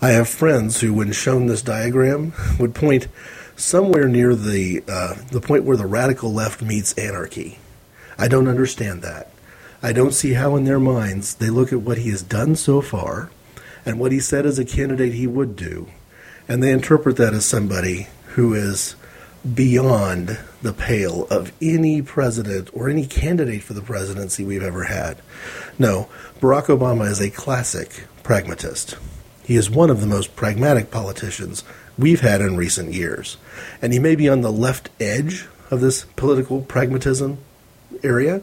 I 0.02 0.12
have 0.12 0.30
friends 0.30 0.82
who, 0.82 0.94
when 0.94 1.12
shown 1.12 1.46
this 1.46 1.62
diagram, 1.62 2.34
would 2.60 2.74
point 2.74 3.08
somewhere 3.56 4.08
near 4.08 4.36
the 4.36 4.84
uh, 4.88 5.16
the 5.32 5.42
point 5.42 5.64
where 5.64 5.78
the 5.78 5.86
radical 5.86 6.34
left 6.34 6.62
meets 6.62 6.94
anarchy. 6.94 7.60
I 8.18 8.28
don't 8.28 8.48
understand 8.48 9.02
that. 9.02 9.32
I 9.84 9.94
don't 9.94 10.14
see 10.14 10.34
how, 10.34 10.56
in 10.56 10.66
their 10.66 10.80
minds, 10.80 11.36
they 11.36 11.50
look 11.50 11.74
at 11.74 11.82
what 11.82 11.98
he 11.98 12.12
has 12.12 12.22
done 12.22 12.56
so 12.56 12.82
far 12.82 13.32
and 13.84 14.00
what 14.00 14.12
he 14.12 14.20
said 14.20 14.46
as 14.46 14.60
a 14.60 14.66
candidate 14.66 15.14
he 15.14 15.26
would 15.26 15.56
do, 15.56 15.88
and 16.48 16.62
they 16.62 16.72
interpret 16.72 17.18
that 17.18 17.34
as 17.34 17.46
somebody 17.46 18.08
who 18.36 18.54
is 18.54 18.96
beyond 19.54 20.38
the 20.62 20.74
pale 20.74 21.26
of 21.30 21.52
any 21.62 22.02
president 22.02 22.70
or 22.74 22.90
any 22.90 23.06
candidate 23.06 23.64
for 23.64 23.74
the 23.74 23.82
presidency 23.82 24.44
we've 24.44 24.64
ever 24.64 24.84
had. 24.84 25.22
No, 25.80 26.08
Barack 26.40 26.66
Obama 26.66 27.10
is 27.10 27.20
a 27.20 27.32
classic 27.32 28.06
pragmatist. 28.24 28.98
He 29.44 29.56
is 29.56 29.70
one 29.70 29.90
of 29.90 30.00
the 30.00 30.08
most 30.08 30.36
pragmatic 30.36 30.92
politicians 30.92 31.64
we've 31.98 32.22
had 32.22 32.42
in 32.42 32.56
recent 32.56 32.94
years. 32.94 33.38
And 33.82 33.94
he 33.94 34.00
may 34.00 34.16
be 34.16 34.30
on 34.30 34.42
the 34.42 34.52
left 34.52 34.90
edge 35.00 35.48
of 35.72 35.82
this 35.82 36.06
political 36.16 36.62
pragmatism 36.62 37.40
area, 38.04 38.42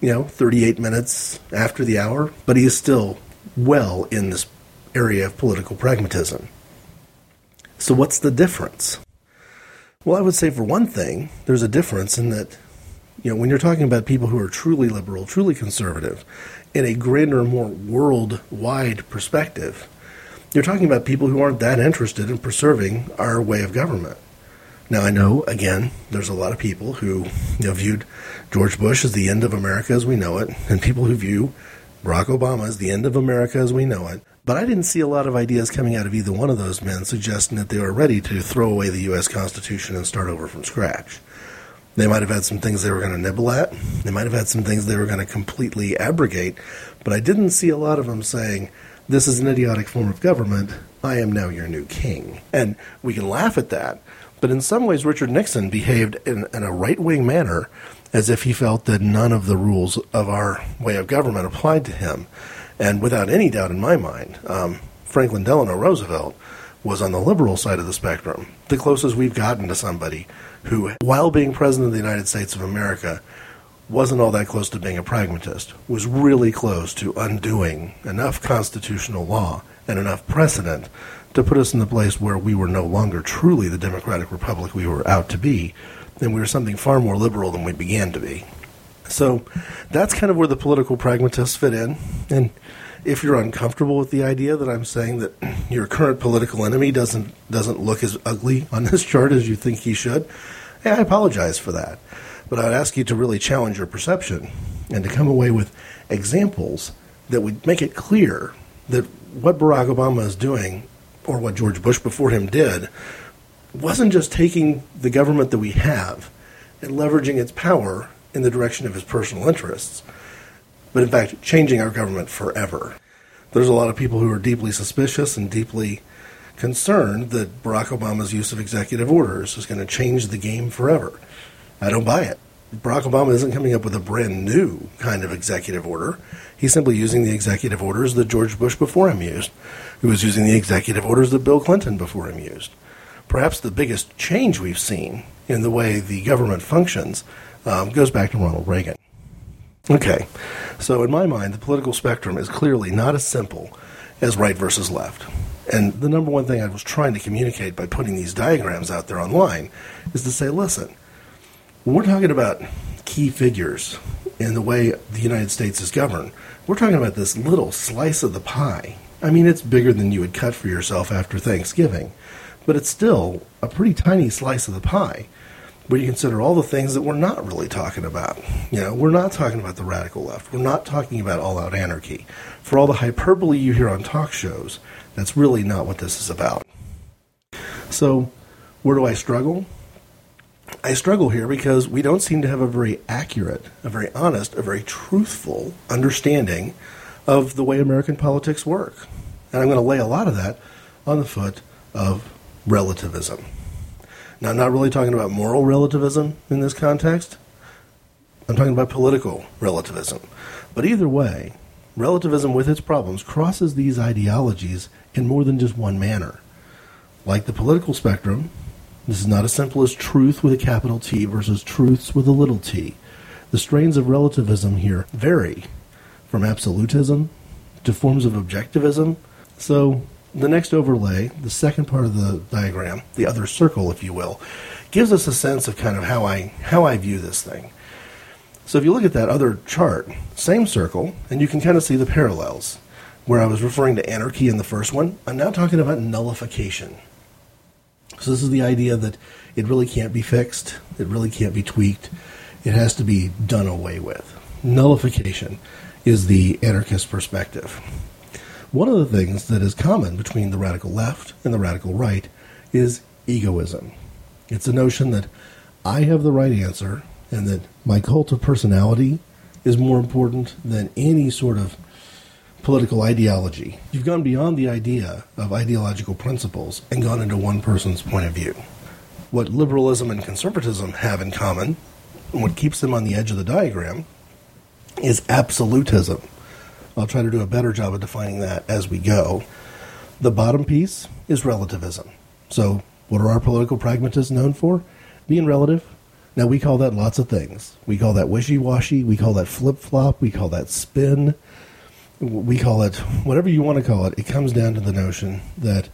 you 0.00 0.12
know, 0.12 0.24
38 0.24 0.78
minutes 0.78 1.40
after 1.52 1.84
the 1.84 1.98
hour, 1.98 2.32
but 2.46 2.56
he 2.56 2.64
is 2.64 2.76
still 2.76 3.18
well 3.56 4.04
in 4.10 4.30
this 4.30 4.46
area 4.94 5.26
of 5.26 5.36
political 5.36 5.76
pragmatism. 5.76 6.48
So, 7.78 7.94
what's 7.94 8.18
the 8.18 8.30
difference? 8.30 8.98
Well, 10.06 10.16
I 10.16 10.22
would 10.22 10.34
say 10.34 10.48
for 10.48 10.64
one 10.64 10.86
thing, 10.86 11.28
there's 11.44 11.60
a 11.60 11.68
difference 11.68 12.16
in 12.16 12.30
that, 12.30 12.56
you 13.22 13.30
know, 13.30 13.38
when 13.38 13.50
you're 13.50 13.58
talking 13.58 13.84
about 13.84 14.06
people 14.06 14.28
who 14.28 14.38
are 14.38 14.48
truly 14.48 14.88
liberal, 14.88 15.26
truly 15.26 15.54
conservative, 15.54 16.24
in 16.72 16.86
a 16.86 16.94
grander, 16.94 17.44
more 17.44 17.66
worldwide 17.68 19.06
perspective, 19.10 19.86
you're 20.54 20.64
talking 20.64 20.86
about 20.86 21.04
people 21.04 21.28
who 21.28 21.42
aren't 21.42 21.60
that 21.60 21.78
interested 21.78 22.30
in 22.30 22.38
preserving 22.38 23.10
our 23.18 23.42
way 23.42 23.62
of 23.62 23.74
government. 23.74 24.16
Now, 24.88 25.02
I 25.02 25.10
know, 25.10 25.42
again, 25.42 25.90
there's 26.10 26.30
a 26.30 26.34
lot 26.34 26.52
of 26.52 26.58
people 26.58 26.94
who 26.94 27.26
you 27.58 27.66
know, 27.66 27.74
viewed 27.74 28.06
George 28.50 28.78
Bush 28.78 29.04
as 29.04 29.12
the 29.12 29.28
end 29.28 29.44
of 29.44 29.52
America 29.52 29.92
as 29.92 30.06
we 30.06 30.16
know 30.16 30.38
it, 30.38 30.48
and 30.70 30.80
people 30.80 31.04
who 31.04 31.14
view 31.14 31.52
Barack 32.02 32.34
Obama 32.34 32.66
as 32.66 32.78
the 32.78 32.90
end 32.90 33.04
of 33.04 33.16
America 33.16 33.58
as 33.58 33.70
we 33.70 33.84
know 33.84 34.08
it. 34.08 34.22
But 34.44 34.56
I 34.56 34.64
didn't 34.64 34.84
see 34.84 35.00
a 35.00 35.06
lot 35.06 35.26
of 35.26 35.36
ideas 35.36 35.70
coming 35.70 35.94
out 35.94 36.06
of 36.06 36.14
either 36.14 36.32
one 36.32 36.50
of 36.50 36.58
those 36.58 36.82
men 36.82 37.04
suggesting 37.04 37.58
that 37.58 37.68
they 37.68 37.78
were 37.78 37.92
ready 37.92 38.20
to 38.22 38.40
throw 38.40 38.70
away 38.70 38.88
the 38.88 39.02
U.S. 39.02 39.28
Constitution 39.28 39.96
and 39.96 40.06
start 40.06 40.28
over 40.28 40.46
from 40.48 40.64
scratch. 40.64 41.20
They 41.96 42.06
might 42.06 42.22
have 42.22 42.30
had 42.30 42.44
some 42.44 42.58
things 42.58 42.82
they 42.82 42.90
were 42.90 43.00
going 43.00 43.12
to 43.12 43.18
nibble 43.18 43.50
at. 43.50 43.72
They 44.04 44.10
might 44.10 44.24
have 44.24 44.32
had 44.32 44.48
some 44.48 44.62
things 44.62 44.86
they 44.86 44.96
were 44.96 45.06
going 45.06 45.18
to 45.18 45.30
completely 45.30 45.96
abrogate. 45.98 46.56
But 47.04 47.12
I 47.12 47.20
didn't 47.20 47.50
see 47.50 47.68
a 47.68 47.76
lot 47.76 47.98
of 47.98 48.06
them 48.06 48.22
saying, 48.22 48.70
this 49.08 49.26
is 49.26 49.40
an 49.40 49.48
idiotic 49.48 49.88
form 49.88 50.08
of 50.08 50.20
government. 50.20 50.70
I 51.02 51.18
am 51.18 51.32
now 51.32 51.48
your 51.48 51.68
new 51.68 51.84
king. 51.86 52.40
And 52.52 52.76
we 53.02 53.12
can 53.12 53.28
laugh 53.28 53.58
at 53.58 53.70
that. 53.70 54.00
But 54.40 54.50
in 54.50 54.60
some 54.60 54.86
ways, 54.86 55.04
Richard 55.04 55.30
Nixon 55.30 55.68
behaved 55.68 56.16
in, 56.26 56.46
in 56.54 56.62
a 56.62 56.72
right 56.72 56.98
wing 56.98 57.26
manner 57.26 57.68
as 58.12 58.30
if 58.30 58.44
he 58.44 58.52
felt 58.52 58.86
that 58.86 59.00
none 59.00 59.32
of 59.32 59.46
the 59.46 59.56
rules 59.56 59.98
of 60.12 60.28
our 60.28 60.64
way 60.80 60.96
of 60.96 61.06
government 61.06 61.46
applied 61.46 61.84
to 61.86 61.92
him. 61.92 62.26
And 62.80 63.02
without 63.02 63.28
any 63.28 63.50
doubt 63.50 63.70
in 63.70 63.78
my 63.78 63.98
mind, 63.98 64.38
um, 64.46 64.80
Franklin 65.04 65.44
Delano 65.44 65.76
Roosevelt 65.76 66.34
was 66.82 67.02
on 67.02 67.12
the 67.12 67.20
liberal 67.20 67.58
side 67.58 67.78
of 67.78 67.84
the 67.84 67.92
spectrum, 67.92 68.46
the 68.68 68.78
closest 68.78 69.16
we've 69.16 69.34
gotten 69.34 69.68
to 69.68 69.74
somebody 69.74 70.26
who, 70.64 70.90
while 71.02 71.30
being 71.30 71.52
president 71.52 71.88
of 71.88 71.92
the 71.92 71.98
United 71.98 72.26
States 72.26 72.54
of 72.54 72.62
America, 72.62 73.20
wasn't 73.90 74.20
all 74.20 74.30
that 74.30 74.46
close 74.46 74.70
to 74.70 74.78
being 74.78 74.96
a 74.96 75.02
pragmatist, 75.02 75.74
was 75.88 76.06
really 76.06 76.50
close 76.50 76.94
to 76.94 77.12
undoing 77.18 77.94
enough 78.04 78.40
constitutional 78.40 79.26
law 79.26 79.62
and 79.86 79.98
enough 79.98 80.26
precedent 80.26 80.88
to 81.34 81.42
put 81.42 81.58
us 81.58 81.74
in 81.74 81.80
the 81.80 81.86
place 81.86 82.18
where 82.18 82.38
we 82.38 82.54
were 82.54 82.68
no 82.68 82.86
longer 82.86 83.20
truly 83.20 83.68
the 83.68 83.76
democratic 83.76 84.32
republic 84.32 84.74
we 84.74 84.86
were 84.86 85.06
out 85.06 85.28
to 85.28 85.36
be, 85.36 85.74
and 86.20 86.32
we 86.32 86.40
were 86.40 86.46
something 86.46 86.76
far 86.76 86.98
more 86.98 87.16
liberal 87.16 87.50
than 87.50 87.62
we 87.64 87.72
began 87.72 88.10
to 88.12 88.20
be. 88.20 88.44
So 89.10 89.44
that's 89.90 90.14
kind 90.14 90.30
of 90.30 90.36
where 90.36 90.48
the 90.48 90.56
political 90.56 90.96
pragmatists 90.96 91.56
fit 91.56 91.74
in. 91.74 91.96
And 92.28 92.50
if 93.04 93.22
you're 93.22 93.40
uncomfortable 93.40 93.96
with 93.98 94.10
the 94.10 94.22
idea 94.22 94.56
that 94.56 94.68
I'm 94.68 94.84
saying 94.84 95.18
that 95.18 95.32
your 95.70 95.86
current 95.86 96.20
political 96.20 96.64
enemy 96.64 96.92
doesn't 96.92 97.34
doesn't 97.50 97.80
look 97.80 98.02
as 98.02 98.16
ugly 98.24 98.66
on 98.72 98.84
this 98.84 99.04
chart 99.04 99.32
as 99.32 99.48
you 99.48 99.56
think 99.56 99.80
he 99.80 99.94
should, 99.94 100.28
hey, 100.82 100.90
I 100.90 100.98
apologize 100.98 101.58
for 101.58 101.72
that. 101.72 101.98
But 102.48 102.58
I'd 102.58 102.72
ask 102.72 102.96
you 102.96 103.04
to 103.04 103.14
really 103.14 103.38
challenge 103.38 103.78
your 103.78 103.86
perception 103.86 104.50
and 104.90 105.04
to 105.04 105.10
come 105.10 105.28
away 105.28 105.50
with 105.50 105.74
examples 106.08 106.92
that 107.28 107.40
would 107.40 107.64
make 107.66 107.80
it 107.80 107.94
clear 107.94 108.54
that 108.88 109.04
what 109.32 109.58
Barack 109.58 109.94
Obama 109.94 110.26
is 110.26 110.34
doing 110.34 110.82
or 111.26 111.38
what 111.38 111.54
George 111.54 111.80
Bush 111.80 112.00
before 112.00 112.30
him 112.30 112.46
did 112.46 112.88
wasn't 113.72 114.12
just 114.12 114.32
taking 114.32 114.82
the 115.00 115.10
government 115.10 115.52
that 115.52 115.58
we 115.58 115.70
have 115.70 116.28
and 116.82 116.92
leveraging 116.92 117.36
its 117.36 117.52
power 117.52 118.08
in 118.34 118.42
the 118.42 118.50
direction 118.50 118.86
of 118.86 118.94
his 118.94 119.04
personal 119.04 119.48
interests, 119.48 120.02
but 120.92 121.02
in 121.02 121.08
fact 121.08 121.40
changing 121.42 121.80
our 121.80 121.90
government 121.90 122.28
forever. 122.28 122.96
There's 123.52 123.68
a 123.68 123.72
lot 123.72 123.88
of 123.88 123.96
people 123.96 124.20
who 124.20 124.30
are 124.30 124.38
deeply 124.38 124.70
suspicious 124.70 125.36
and 125.36 125.50
deeply 125.50 126.00
concerned 126.56 127.30
that 127.30 127.62
Barack 127.62 127.86
Obama's 127.86 128.32
use 128.32 128.52
of 128.52 128.60
executive 128.60 129.10
orders 129.10 129.56
is 129.56 129.66
going 129.66 129.80
to 129.80 129.86
change 129.86 130.28
the 130.28 130.38
game 130.38 130.70
forever. 130.70 131.18
I 131.80 131.90
don't 131.90 132.04
buy 132.04 132.22
it. 132.22 132.38
Barack 132.74 133.02
Obama 133.02 133.32
isn't 133.32 133.52
coming 133.52 133.74
up 133.74 133.82
with 133.82 133.96
a 133.96 134.00
brand 134.00 134.44
new 134.44 134.88
kind 134.98 135.24
of 135.24 135.32
executive 135.32 135.84
order. 135.84 136.18
He's 136.56 136.72
simply 136.72 136.96
using 136.96 137.24
the 137.24 137.34
executive 137.34 137.82
orders 137.82 138.14
that 138.14 138.28
George 138.28 138.58
Bush 138.58 138.76
before 138.76 139.10
him 139.10 139.22
used, 139.22 139.50
who 140.00 140.08
was 140.08 140.22
using 140.22 140.44
the 140.44 140.56
executive 140.56 141.04
orders 141.04 141.30
that 141.30 141.42
Bill 141.42 141.58
Clinton 141.58 141.96
before 141.96 142.28
him 142.28 142.38
used. 142.38 142.70
Perhaps 143.26 143.60
the 143.60 143.72
biggest 143.72 144.16
change 144.16 144.60
we've 144.60 144.78
seen 144.78 145.24
in 145.48 145.62
the 145.62 145.70
way 145.70 145.98
the 145.98 146.22
government 146.22 146.62
functions 146.62 147.24
um, 147.66 147.90
goes 147.90 148.10
back 148.10 148.30
to 148.32 148.38
Ronald 148.38 148.66
Reagan. 148.66 148.96
Okay, 149.90 150.26
so 150.78 151.02
in 151.02 151.10
my 151.10 151.26
mind, 151.26 151.52
the 151.52 151.58
political 151.58 151.92
spectrum 151.92 152.38
is 152.38 152.48
clearly 152.48 152.90
not 152.90 153.14
as 153.14 153.26
simple 153.26 153.76
as 154.20 154.36
right 154.36 154.56
versus 154.56 154.90
left. 154.90 155.26
And 155.72 155.92
the 155.94 156.08
number 156.08 156.30
one 156.30 156.44
thing 156.44 156.60
I 156.60 156.66
was 156.66 156.82
trying 156.82 157.14
to 157.14 157.20
communicate 157.20 157.76
by 157.76 157.86
putting 157.86 158.14
these 158.14 158.34
diagrams 158.34 158.90
out 158.90 159.08
there 159.08 159.20
online 159.20 159.70
is 160.14 160.22
to 160.24 160.30
say, 160.30 160.48
listen, 160.48 160.94
we're 161.84 162.04
talking 162.04 162.30
about 162.30 162.62
key 163.04 163.30
figures 163.30 163.98
in 164.38 164.54
the 164.54 164.62
way 164.62 164.90
the 164.90 165.20
United 165.20 165.50
States 165.50 165.80
is 165.80 165.90
governed, 165.90 166.32
we're 166.66 166.76
talking 166.76 166.96
about 166.96 167.14
this 167.14 167.36
little 167.36 167.72
slice 167.72 168.22
of 168.22 168.32
the 168.32 168.40
pie. 168.40 168.96
I 169.22 169.30
mean, 169.30 169.46
it's 169.46 169.62
bigger 169.62 169.92
than 169.92 170.12
you 170.12 170.20
would 170.20 170.32
cut 170.32 170.54
for 170.54 170.68
yourself 170.68 171.12
after 171.12 171.38
Thanksgiving, 171.38 172.12
but 172.64 172.76
it's 172.76 172.88
still 172.88 173.42
a 173.60 173.68
pretty 173.68 173.92
tiny 173.92 174.30
slice 174.30 174.66
of 174.66 174.74
the 174.74 174.80
pie 174.80 175.26
when 175.90 176.00
you 176.00 176.06
consider 176.06 176.40
all 176.40 176.54
the 176.54 176.62
things 176.62 176.94
that 176.94 177.02
we're 177.02 177.14
not 177.14 177.44
really 177.44 177.68
talking 177.68 178.04
about. 178.04 178.38
You 178.70 178.80
know, 178.80 178.94
we're 178.94 179.10
not 179.10 179.32
talking 179.32 179.58
about 179.58 179.74
the 179.74 179.82
radical 179.82 180.22
left. 180.22 180.52
We're 180.52 180.60
not 180.60 180.86
talking 180.86 181.20
about 181.20 181.40
all 181.40 181.58
out 181.58 181.74
anarchy. 181.74 182.26
For 182.62 182.78
all 182.78 182.86
the 182.86 182.94
hyperbole 182.94 183.58
you 183.58 183.72
hear 183.72 183.88
on 183.88 184.02
talk 184.02 184.32
shows, 184.32 184.78
That's 185.16 185.36
really 185.36 185.64
not 185.64 185.86
what 185.86 185.98
this 185.98 186.20
is 186.20 186.30
about. 186.30 186.62
So, 187.90 188.30
where 188.82 188.96
do 188.96 189.04
I 189.04 189.14
struggle? 189.14 189.66
I 190.84 190.94
struggle 190.94 191.30
here 191.30 191.48
because 191.48 191.88
we 191.88 192.00
don't 192.00 192.22
seem 192.22 192.40
to 192.42 192.48
have 192.48 192.60
a 192.60 192.66
very 192.68 193.00
accurate, 193.08 193.64
a 193.82 193.88
very 193.88 194.10
honest, 194.14 194.54
a 194.54 194.62
very 194.62 194.82
truthful 194.84 195.74
understanding 195.90 196.74
of 197.26 197.56
the 197.56 197.64
way 197.64 197.80
American 197.80 198.16
politics 198.16 198.64
work. 198.64 199.08
And 199.52 199.60
I'm 199.60 199.68
going 199.68 199.76
to 199.76 199.82
lay 199.82 199.98
a 199.98 200.06
lot 200.06 200.28
of 200.28 200.36
that 200.36 200.58
on 201.04 201.18
the 201.18 201.24
foot 201.24 201.60
of 201.92 202.32
relativism. 202.66 203.44
Now, 204.40 204.50
I'm 204.50 204.56
not 204.56 204.72
really 204.72 204.90
talking 204.90 205.12
about 205.12 205.30
moral 205.30 205.64
relativism 205.64 206.36
in 206.48 206.60
this 206.60 206.72
context. 206.72 207.36
I'm 208.48 208.56
talking 208.56 208.72
about 208.72 208.88
political 208.88 209.44
relativism. 209.60 210.20
But 210.74 210.86
either 210.86 211.08
way, 211.08 211.52
relativism 211.96 212.54
with 212.54 212.68
its 212.68 212.80
problems 212.80 213.22
crosses 213.22 213.74
these 213.74 213.98
ideologies 213.98 214.88
in 215.14 215.26
more 215.26 215.44
than 215.44 215.58
just 215.58 215.76
one 215.76 215.98
manner. 215.98 216.40
Like 217.26 217.44
the 217.44 217.52
political 217.52 217.92
spectrum, 217.92 218.50
this 219.06 219.20
is 219.20 219.26
not 219.26 219.44
as 219.44 219.52
simple 219.52 219.82
as 219.82 219.92
truth 219.92 220.42
with 220.42 220.54
a 220.54 220.56
capital 220.56 220.98
T 220.98 221.26
versus 221.26 221.62
truths 221.62 222.14
with 222.14 222.26
a 222.26 222.32
little 222.32 222.58
t. 222.58 222.94
The 223.50 223.58
strains 223.58 223.96
of 223.96 224.08
relativism 224.08 224.76
here 224.76 225.06
vary 225.12 225.64
from 226.28 226.44
absolutism 226.44 227.28
to 227.84 227.92
forms 227.92 228.24
of 228.24 228.32
objectivism. 228.32 229.16
So, 229.58 230.02
the 230.34 230.48
next 230.48 230.72
overlay, 230.72 231.28
the 231.28 231.50
second 231.50 231.86
part 231.86 232.04
of 232.04 232.14
the 232.14 232.40
diagram, 232.50 233.02
the 233.14 233.26
other 233.26 233.46
circle, 233.46 233.90
if 233.90 234.02
you 234.02 234.12
will, 234.12 234.40
gives 234.90 235.12
us 235.12 235.26
a 235.26 235.32
sense 235.32 235.68
of 235.68 235.76
kind 235.76 235.96
of 235.96 236.04
how 236.04 236.24
I 236.24 236.52
how 236.62 236.84
I 236.84 236.96
view 236.96 237.18
this 237.18 237.42
thing. 237.42 237.70
So 238.66 238.78
if 238.78 238.84
you 238.84 238.92
look 238.92 239.04
at 239.04 239.12
that 239.14 239.28
other 239.28 239.58
chart, 239.66 240.08
same 240.36 240.66
circle, 240.66 241.14
and 241.28 241.40
you 241.40 241.48
can 241.48 241.60
kind 241.60 241.76
of 241.76 241.82
see 241.82 241.96
the 241.96 242.06
parallels. 242.06 242.78
Where 243.26 243.40
I 243.40 243.46
was 243.46 243.62
referring 243.62 243.96
to 243.96 244.10
anarchy 244.10 244.48
in 244.48 244.56
the 244.56 244.64
first 244.64 244.92
one, 244.92 245.18
I'm 245.26 245.36
now 245.36 245.50
talking 245.50 245.78
about 245.78 245.98
nullification. 245.98 246.96
So 248.18 248.30
this 248.30 248.42
is 248.42 248.50
the 248.50 248.62
idea 248.62 248.96
that 248.96 249.16
it 249.56 249.66
really 249.66 249.86
can't 249.86 250.12
be 250.12 250.22
fixed, 250.22 250.78
it 250.98 251.06
really 251.06 251.30
can't 251.30 251.54
be 251.54 251.62
tweaked, 251.62 252.10
it 252.64 252.74
has 252.74 252.94
to 252.96 253.04
be 253.04 253.30
done 253.46 253.66
away 253.66 254.00
with. 254.00 254.36
Nullification 254.62 255.58
is 256.04 256.26
the 256.26 256.58
anarchist 256.62 257.10
perspective. 257.10 257.80
One 258.72 258.88
of 258.88 258.98
the 258.98 259.18
things 259.18 259.48
that 259.48 259.62
is 259.62 259.74
common 259.74 260.16
between 260.16 260.50
the 260.50 260.58
radical 260.58 260.92
left 260.92 261.32
and 261.42 261.52
the 261.52 261.58
radical 261.58 261.92
right 261.92 262.28
is 262.72 263.00
egoism. 263.26 263.90
It's 264.48 264.68
a 264.68 264.72
notion 264.72 265.10
that 265.10 265.26
I 265.84 266.02
have 266.02 266.22
the 266.22 266.30
right 266.30 266.52
answer 266.52 267.02
and 267.32 267.48
that 267.48 267.62
my 267.84 267.98
cult 267.98 268.30
of 268.30 268.40
personality 268.40 269.18
is 269.64 269.76
more 269.76 269.98
important 269.98 270.54
than 270.64 270.90
any 270.96 271.30
sort 271.30 271.58
of 271.58 271.76
political 272.62 273.02
ideology. 273.02 273.80
You've 273.90 274.04
gone 274.04 274.22
beyond 274.22 274.56
the 274.56 274.68
idea 274.68 275.24
of 275.36 275.52
ideological 275.52 276.14
principles 276.14 276.82
and 276.92 277.02
gone 277.02 277.20
into 277.20 277.36
one 277.36 277.62
person's 277.62 278.02
point 278.02 278.26
of 278.26 278.34
view. 278.34 278.54
What 279.32 279.48
liberalism 279.48 280.12
and 280.12 280.22
conservatism 280.22 280.92
have 280.92 281.20
in 281.20 281.32
common, 281.32 281.76
and 282.32 282.40
what 282.40 282.54
keeps 282.54 282.80
them 282.80 282.94
on 282.94 283.02
the 283.02 283.16
edge 283.16 283.32
of 283.32 283.36
the 283.36 283.42
diagram, 283.42 284.04
is 285.02 285.22
absolutism. 285.28 286.22
I'll 287.00 287.06
try 287.06 287.22
to 287.22 287.30
do 287.30 287.40
a 287.40 287.46
better 287.46 287.72
job 287.72 287.94
of 287.94 288.00
defining 288.00 288.40
that 288.40 288.64
as 288.68 288.88
we 288.88 288.98
go. 288.98 289.42
The 290.20 290.30
bottom 290.30 290.64
piece 290.64 291.08
is 291.28 291.44
relativism. 291.44 292.10
So, 292.50 292.82
what 293.08 293.20
are 293.20 293.28
our 293.28 293.40
political 293.40 293.76
pragmatists 293.76 294.30
known 294.30 294.52
for? 294.52 294.84
Being 295.26 295.46
relative. 295.46 295.84
Now, 296.36 296.46
we 296.46 296.60
call 296.60 296.78
that 296.78 296.94
lots 296.94 297.18
of 297.18 297.28
things. 297.28 297.76
We 297.86 297.98
call 297.98 298.12
that 298.14 298.28
wishy 298.28 298.58
washy. 298.58 299.02
We 299.02 299.16
call 299.16 299.32
that 299.34 299.46
flip 299.46 299.78
flop. 299.78 300.20
We 300.20 300.30
call 300.30 300.48
that 300.50 300.68
spin 300.68 301.34
we 302.20 302.58
call 302.58 302.82
it 302.82 302.96
whatever 303.24 303.48
you 303.48 303.62
want 303.62 303.78
to 303.78 303.84
call 303.84 304.04
it. 304.04 304.18
It 304.18 304.26
comes 304.26 304.52
down 304.52 304.74
to 304.74 304.80
the 304.80 304.92
notion 304.92 305.40
that 305.56 305.88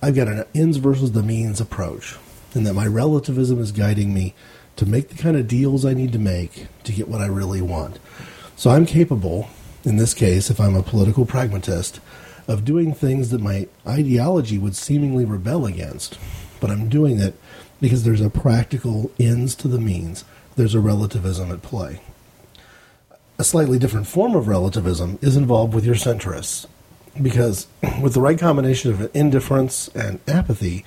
I've 0.00 0.14
got 0.14 0.28
an 0.28 0.44
ends 0.54 0.76
versus 0.76 1.12
the 1.12 1.22
means 1.22 1.60
approach, 1.60 2.16
and 2.54 2.64
that 2.64 2.74
my 2.74 2.86
relativism 2.86 3.60
is 3.60 3.72
guiding 3.72 4.14
me 4.14 4.34
to 4.76 4.86
make 4.86 5.08
the 5.08 5.16
kind 5.16 5.36
of 5.36 5.48
deals 5.48 5.84
I 5.84 5.94
need 5.94 6.12
to 6.12 6.18
make 6.18 6.68
to 6.84 6.92
get 6.92 7.08
what 7.08 7.20
I 7.20 7.26
really 7.26 7.60
want. 7.60 7.98
So 8.54 8.70
I'm 8.70 8.86
capable, 8.86 9.48
in 9.88 9.96
this 9.96 10.14
case, 10.14 10.50
if 10.50 10.60
I'm 10.60 10.76
a 10.76 10.82
political 10.82 11.26
pragmatist, 11.26 12.00
of 12.46 12.64
doing 12.64 12.94
things 12.94 13.30
that 13.30 13.40
my 13.40 13.66
ideology 13.86 14.58
would 14.58 14.76
seemingly 14.76 15.24
rebel 15.24 15.66
against, 15.66 16.18
but 16.60 16.70
I'm 16.70 16.88
doing 16.88 17.20
it 17.20 17.34
because 17.80 18.04
there's 18.04 18.20
a 18.20 18.30
practical 18.30 19.10
ends 19.18 19.54
to 19.56 19.68
the 19.68 19.78
means. 19.78 20.24
There's 20.56 20.74
a 20.74 20.80
relativism 20.80 21.52
at 21.52 21.62
play 21.62 22.00
a 23.38 23.44
slightly 23.44 23.78
different 23.78 24.08
form 24.08 24.34
of 24.34 24.48
relativism 24.48 25.18
is 25.22 25.36
involved 25.36 25.72
with 25.72 25.84
your 25.84 25.94
centrists. 25.94 26.66
Because 27.20 27.68
with 28.02 28.14
the 28.14 28.20
right 28.20 28.38
combination 28.38 28.90
of 28.90 29.14
indifference 29.14 29.88
and 29.88 30.18
apathy, 30.26 30.84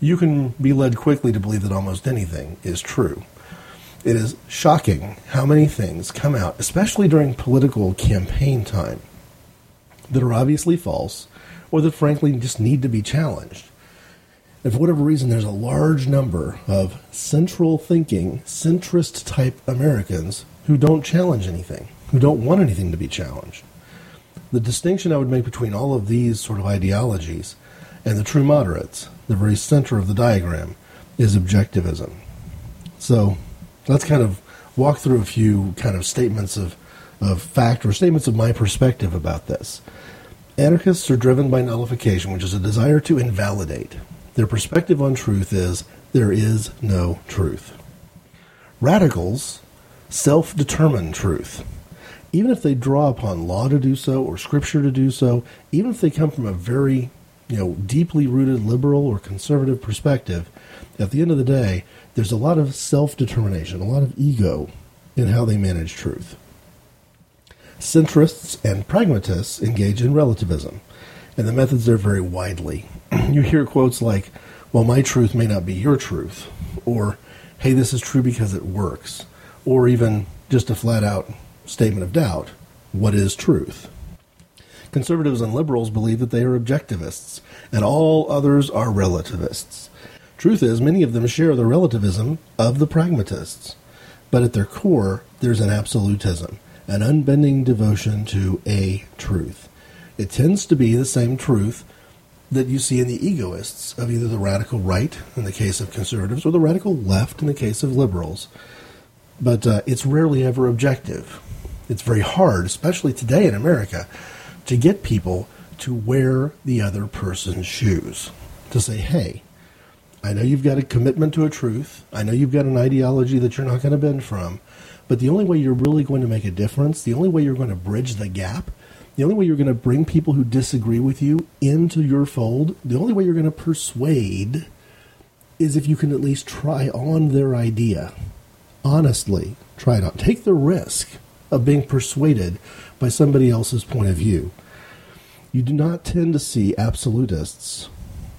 you 0.00 0.16
can 0.16 0.48
be 0.60 0.72
led 0.72 0.96
quickly 0.96 1.32
to 1.32 1.40
believe 1.40 1.62
that 1.62 1.72
almost 1.72 2.06
anything 2.06 2.58
is 2.62 2.82
true. 2.82 3.24
It 4.04 4.16
is 4.16 4.36
shocking 4.48 5.16
how 5.28 5.46
many 5.46 5.66
things 5.66 6.10
come 6.10 6.34
out, 6.34 6.56
especially 6.58 7.08
during 7.08 7.34
political 7.34 7.94
campaign 7.94 8.64
time, 8.64 9.00
that 10.10 10.22
are 10.22 10.34
obviously 10.34 10.76
false 10.76 11.26
or 11.70 11.80
that 11.80 11.92
frankly 11.92 12.32
just 12.32 12.60
need 12.60 12.82
to 12.82 12.88
be 12.88 13.02
challenged. 13.02 13.70
And 14.62 14.72
for 14.72 14.78
whatever 14.78 15.02
reason, 15.02 15.30
there's 15.30 15.44
a 15.44 15.50
large 15.50 16.06
number 16.06 16.60
of 16.66 17.02
central 17.10 17.78
thinking, 17.78 18.40
centrist 18.40 19.24
type 19.26 19.60
Americans 19.66 20.44
who 20.66 20.76
don't 20.76 21.04
challenge 21.04 21.46
anything 21.46 21.88
who 22.14 22.20
don't 22.20 22.44
want 22.44 22.60
anything 22.60 22.92
to 22.92 22.96
be 22.96 23.08
challenged. 23.08 23.64
The 24.52 24.60
distinction 24.60 25.12
I 25.12 25.16
would 25.16 25.28
make 25.28 25.44
between 25.44 25.74
all 25.74 25.94
of 25.94 26.06
these 26.06 26.38
sort 26.38 26.60
of 26.60 26.66
ideologies 26.66 27.56
and 28.04 28.16
the 28.16 28.22
true 28.22 28.44
moderates, 28.44 29.08
the 29.26 29.34
very 29.34 29.56
center 29.56 29.98
of 29.98 30.06
the 30.06 30.14
diagram, 30.14 30.76
is 31.18 31.36
objectivism. 31.36 32.12
So 33.00 33.36
let's 33.88 34.04
kind 34.04 34.22
of 34.22 34.40
walk 34.76 34.98
through 34.98 35.20
a 35.20 35.24
few 35.24 35.72
kind 35.76 35.96
of 35.96 36.04
statements 36.06 36.56
of, 36.56 36.76
of 37.20 37.40
fact 37.40 37.84
or 37.84 37.92
statements 37.92 38.26
of 38.26 38.34
my 38.34 38.52
perspective 38.52 39.14
about 39.14 39.46
this. 39.46 39.80
Anarchists 40.56 41.10
are 41.10 41.16
driven 41.16 41.50
by 41.50 41.62
nullification, 41.62 42.32
which 42.32 42.44
is 42.44 42.54
a 42.54 42.60
desire 42.60 43.00
to 43.00 43.18
invalidate. 43.18 43.96
Their 44.34 44.46
perspective 44.46 45.02
on 45.02 45.14
truth 45.14 45.52
is 45.52 45.84
there 46.12 46.32
is 46.32 46.70
no 46.80 47.20
truth. 47.28 47.76
Radicals 48.80 49.60
self 50.08 50.54
determine 50.54 51.12
truth 51.12 51.64
even 52.34 52.50
if 52.50 52.62
they 52.62 52.74
draw 52.74 53.08
upon 53.08 53.46
law 53.46 53.68
to 53.68 53.78
do 53.78 53.94
so 53.94 54.20
or 54.24 54.36
scripture 54.36 54.82
to 54.82 54.90
do 54.90 55.08
so, 55.08 55.44
even 55.70 55.92
if 55.92 56.00
they 56.00 56.10
come 56.10 56.32
from 56.32 56.46
a 56.46 56.52
very, 56.52 57.08
you 57.46 57.56
know, 57.56 57.74
deeply 57.74 58.26
rooted 58.26 58.66
liberal 58.66 59.06
or 59.06 59.20
conservative 59.20 59.80
perspective, 59.80 60.50
at 60.98 61.12
the 61.12 61.22
end 61.22 61.30
of 61.30 61.38
the 61.38 61.44
day, 61.44 61.84
there's 62.14 62.32
a 62.32 62.36
lot 62.36 62.58
of 62.58 62.74
self 62.74 63.16
determination, 63.16 63.80
a 63.80 63.84
lot 63.84 64.02
of 64.02 64.18
ego 64.18 64.70
in 65.16 65.28
how 65.28 65.44
they 65.44 65.56
manage 65.56 65.94
truth. 65.94 66.36
Centrists 67.78 68.62
and 68.64 68.86
pragmatists 68.88 69.62
engage 69.62 70.00
in 70.00 70.14
relativism, 70.14 70.80
and 71.36 71.46
the 71.46 71.52
methods 71.52 71.86
there 71.86 71.96
vary 71.96 72.20
widely. 72.20 72.86
you 73.30 73.42
hear 73.42 73.66
quotes 73.66 74.00
like, 74.00 74.30
Well, 74.72 74.84
my 74.84 75.02
truth 75.02 75.34
may 75.34 75.46
not 75.46 75.66
be 75.66 75.74
your 75.74 75.96
truth, 75.96 76.48
or 76.84 77.18
Hey, 77.58 77.72
this 77.72 77.92
is 77.92 78.00
true 78.00 78.22
because 78.22 78.54
it 78.54 78.64
works, 78.64 79.26
or 79.64 79.88
even 79.88 80.26
just 80.50 80.70
a 80.70 80.74
flat 80.74 81.02
out, 81.02 81.30
statement 81.66 82.02
of 82.02 82.12
doubt 82.12 82.50
what 82.94 83.12
is 83.12 83.34
truth? 83.34 83.90
Conservatives 84.92 85.40
and 85.40 85.52
liberals 85.52 85.90
believe 85.90 86.20
that 86.20 86.30
they 86.30 86.44
are 86.44 86.56
objectivists, 86.56 87.40
and 87.72 87.82
all 87.82 88.30
others 88.30 88.70
are 88.70 88.92
relativists. 88.92 89.90
Truth 90.38 90.62
is, 90.62 90.80
many 90.80 91.02
of 91.02 91.12
them 91.12 91.26
share 91.26 91.54
the 91.54 91.64
relativism 91.64 92.38
of 92.58 92.78
the 92.78 92.86
pragmatists, 92.86 93.76
but 94.30 94.42
at 94.42 94.52
their 94.52 94.64
core, 94.64 95.22
there's 95.40 95.60
an 95.60 95.70
absolutism, 95.70 96.58
an 96.86 97.02
unbending 97.02 97.64
devotion 97.64 98.24
to 98.26 98.60
a 98.66 99.04
truth. 99.16 99.68
It 100.18 100.30
tends 100.30 100.66
to 100.66 100.76
be 100.76 100.94
the 100.94 101.04
same 101.04 101.36
truth 101.36 101.84
that 102.52 102.66
you 102.66 102.78
see 102.78 103.00
in 103.00 103.08
the 103.08 103.26
egoists 103.26 103.96
of 103.98 104.10
either 104.10 104.28
the 104.28 104.38
radical 104.38 104.78
right, 104.78 105.16
in 105.36 105.44
the 105.44 105.52
case 105.52 105.80
of 105.80 105.92
conservatives, 105.92 106.44
or 106.44 106.52
the 106.52 106.60
radical 106.60 106.94
left, 106.96 107.40
in 107.40 107.46
the 107.46 107.54
case 107.54 107.82
of 107.82 107.96
liberals. 107.96 108.48
But 109.40 109.66
uh, 109.66 109.82
it's 109.86 110.06
rarely 110.06 110.44
ever 110.44 110.68
objective 110.68 111.40
it's 111.88 112.02
very 112.02 112.20
hard, 112.20 112.66
especially 112.66 113.12
today 113.12 113.46
in 113.46 113.54
America, 113.54 114.06
to 114.66 114.76
get 114.76 115.02
people 115.02 115.48
to 115.78 115.94
wear 115.94 116.52
the 116.64 116.80
other 116.80 117.06
person's 117.06 117.66
shoes. 117.66 118.30
To 118.70 118.80
say, 118.80 118.96
hey, 118.96 119.42
I 120.24 120.32
know 120.32 120.40
you've 120.40 120.62
got 120.62 120.78
a 120.78 120.82
commitment 120.82 121.34
to 121.34 121.44
a 121.44 121.50
truth. 121.50 122.02
I 122.10 122.22
know 122.22 122.32
you've 122.32 122.50
got 122.50 122.64
an 122.64 122.78
ideology 122.78 123.38
that 123.40 123.58
you're 123.58 123.66
not 123.66 123.82
going 123.82 123.92
to 123.92 123.98
bend 123.98 124.24
from. 124.24 124.58
But 125.06 125.20
the 125.20 125.28
only 125.28 125.44
way 125.44 125.58
you're 125.58 125.74
really 125.74 126.02
going 126.02 126.22
to 126.22 126.26
make 126.26 126.46
a 126.46 126.50
difference, 126.50 127.02
the 127.02 127.12
only 127.12 127.28
way 127.28 127.42
you're 127.42 127.52
going 127.54 127.68
to 127.68 127.74
bridge 127.74 128.14
the 128.14 128.28
gap, 128.28 128.70
the 129.16 129.22
only 129.22 129.34
way 129.34 129.44
you're 129.44 129.54
going 129.54 129.66
to 129.66 129.74
bring 129.74 130.06
people 130.06 130.32
who 130.32 130.42
disagree 130.42 130.98
with 130.98 131.20
you 131.20 131.46
into 131.60 132.02
your 132.02 132.24
fold, 132.24 132.74
the 132.82 132.98
only 132.98 133.12
way 133.12 133.22
you're 133.22 133.34
going 133.34 133.44
to 133.44 133.50
persuade 133.50 134.66
is 135.58 135.76
if 135.76 135.86
you 135.86 135.94
can 135.94 136.10
at 136.10 136.22
least 136.22 136.46
try 136.46 136.88
on 136.88 137.28
their 137.28 137.54
idea. 137.54 138.14
Honestly, 138.82 139.56
try 139.76 139.98
it 139.98 140.04
on. 140.04 140.12
Take 140.12 140.44
the 140.44 140.54
risk 140.54 141.18
of 141.50 141.66
being 141.66 141.86
persuaded 141.86 142.58
by 142.98 143.10
somebody 143.10 143.50
else's 143.50 143.84
point 143.84 144.08
of 144.08 144.16
view. 144.16 144.52
you 145.52 145.60
do 145.60 145.74
not 145.74 146.02
tend 146.02 146.32
to 146.32 146.38
see 146.38 146.74
absolutists 146.78 147.90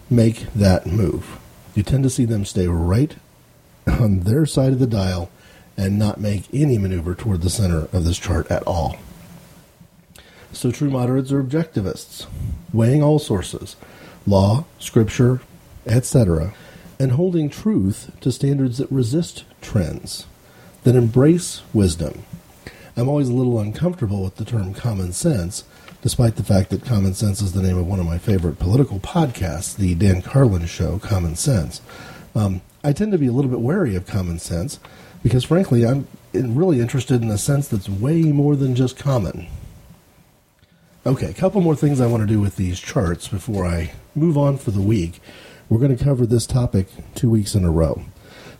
make 0.09 0.51
that 0.53 0.87
move. 0.87 1.39
You 1.75 1.83
tend 1.83 2.03
to 2.03 2.09
see 2.09 2.25
them 2.25 2.45
stay 2.45 2.67
right 2.67 3.15
on 3.85 4.21
their 4.21 4.45
side 4.45 4.73
of 4.73 4.79
the 4.79 4.87
dial 4.87 5.29
and 5.77 5.99
not 5.99 6.19
make 6.19 6.47
any 6.53 6.77
maneuver 6.77 7.13
toward 7.13 7.41
the 7.41 7.49
center 7.49 7.89
of 7.91 8.05
this 8.05 8.17
chart 8.17 8.49
at 8.49 8.63
all. 8.63 8.97
So 10.53 10.71
true 10.71 10.89
moderates 10.89 11.33
are 11.33 11.43
objectivists, 11.43 12.27
weighing 12.71 13.03
all 13.03 13.19
sources, 13.19 13.75
law, 14.25 14.63
scripture, 14.79 15.41
etc., 15.85 16.53
and 16.97 17.11
holding 17.11 17.49
truth 17.49 18.09
to 18.21 18.31
standards 18.31 18.77
that 18.77 18.89
resist 18.89 19.43
trends, 19.61 20.25
that 20.83 20.95
embrace 20.95 21.61
wisdom. 21.73 22.23
I'm 22.95 23.09
always 23.09 23.27
a 23.27 23.33
little 23.33 23.59
uncomfortable 23.59 24.23
with 24.23 24.37
the 24.37 24.45
term 24.45 24.73
common 24.73 25.11
sense, 25.11 25.65
despite 26.05 26.35
the 26.35 26.43
fact 26.43 26.69
that 26.69 26.85
common 26.85 27.15
sense 27.15 27.41
is 27.41 27.53
the 27.53 27.63
name 27.63 27.79
of 27.79 27.87
one 27.87 27.99
of 27.99 28.05
my 28.05 28.19
favorite 28.19 28.59
political 28.59 28.99
podcasts, 28.99 29.75
the 29.75 29.95
Dan 29.95 30.21
Carlin 30.21 30.67
show, 30.67 30.99
Common 30.99 31.35
Sense. 31.35 31.81
Um, 32.35 32.61
I 32.83 32.93
tend 32.93 33.11
to 33.13 33.17
be 33.17 33.25
a 33.25 33.31
little 33.31 33.49
bit 33.49 33.59
wary 33.59 33.95
of 33.95 34.05
common 34.05 34.37
sense 34.37 34.79
because, 35.23 35.43
frankly, 35.43 35.83
I'm 35.83 36.07
really 36.31 36.79
interested 36.79 37.23
in 37.23 37.31
a 37.31 37.39
sense 37.39 37.67
that's 37.67 37.89
way 37.89 38.21
more 38.21 38.55
than 38.55 38.75
just 38.75 38.99
common. 38.99 39.47
Okay, 41.07 41.31
a 41.31 41.33
couple 41.33 41.59
more 41.61 41.75
things 41.75 41.99
I 41.99 42.05
want 42.05 42.21
to 42.21 42.31
do 42.31 42.39
with 42.39 42.55
these 42.55 42.79
charts 42.79 43.27
before 43.27 43.65
I 43.65 43.93
move 44.13 44.37
on 44.37 44.59
for 44.59 44.69
the 44.69 44.83
week. 44.83 45.19
We're 45.69 45.79
going 45.79 45.97
to 45.97 46.03
cover 46.03 46.27
this 46.27 46.45
topic 46.45 46.85
two 47.15 47.31
weeks 47.31 47.55
in 47.55 47.65
a 47.65 47.71
row. 47.71 48.03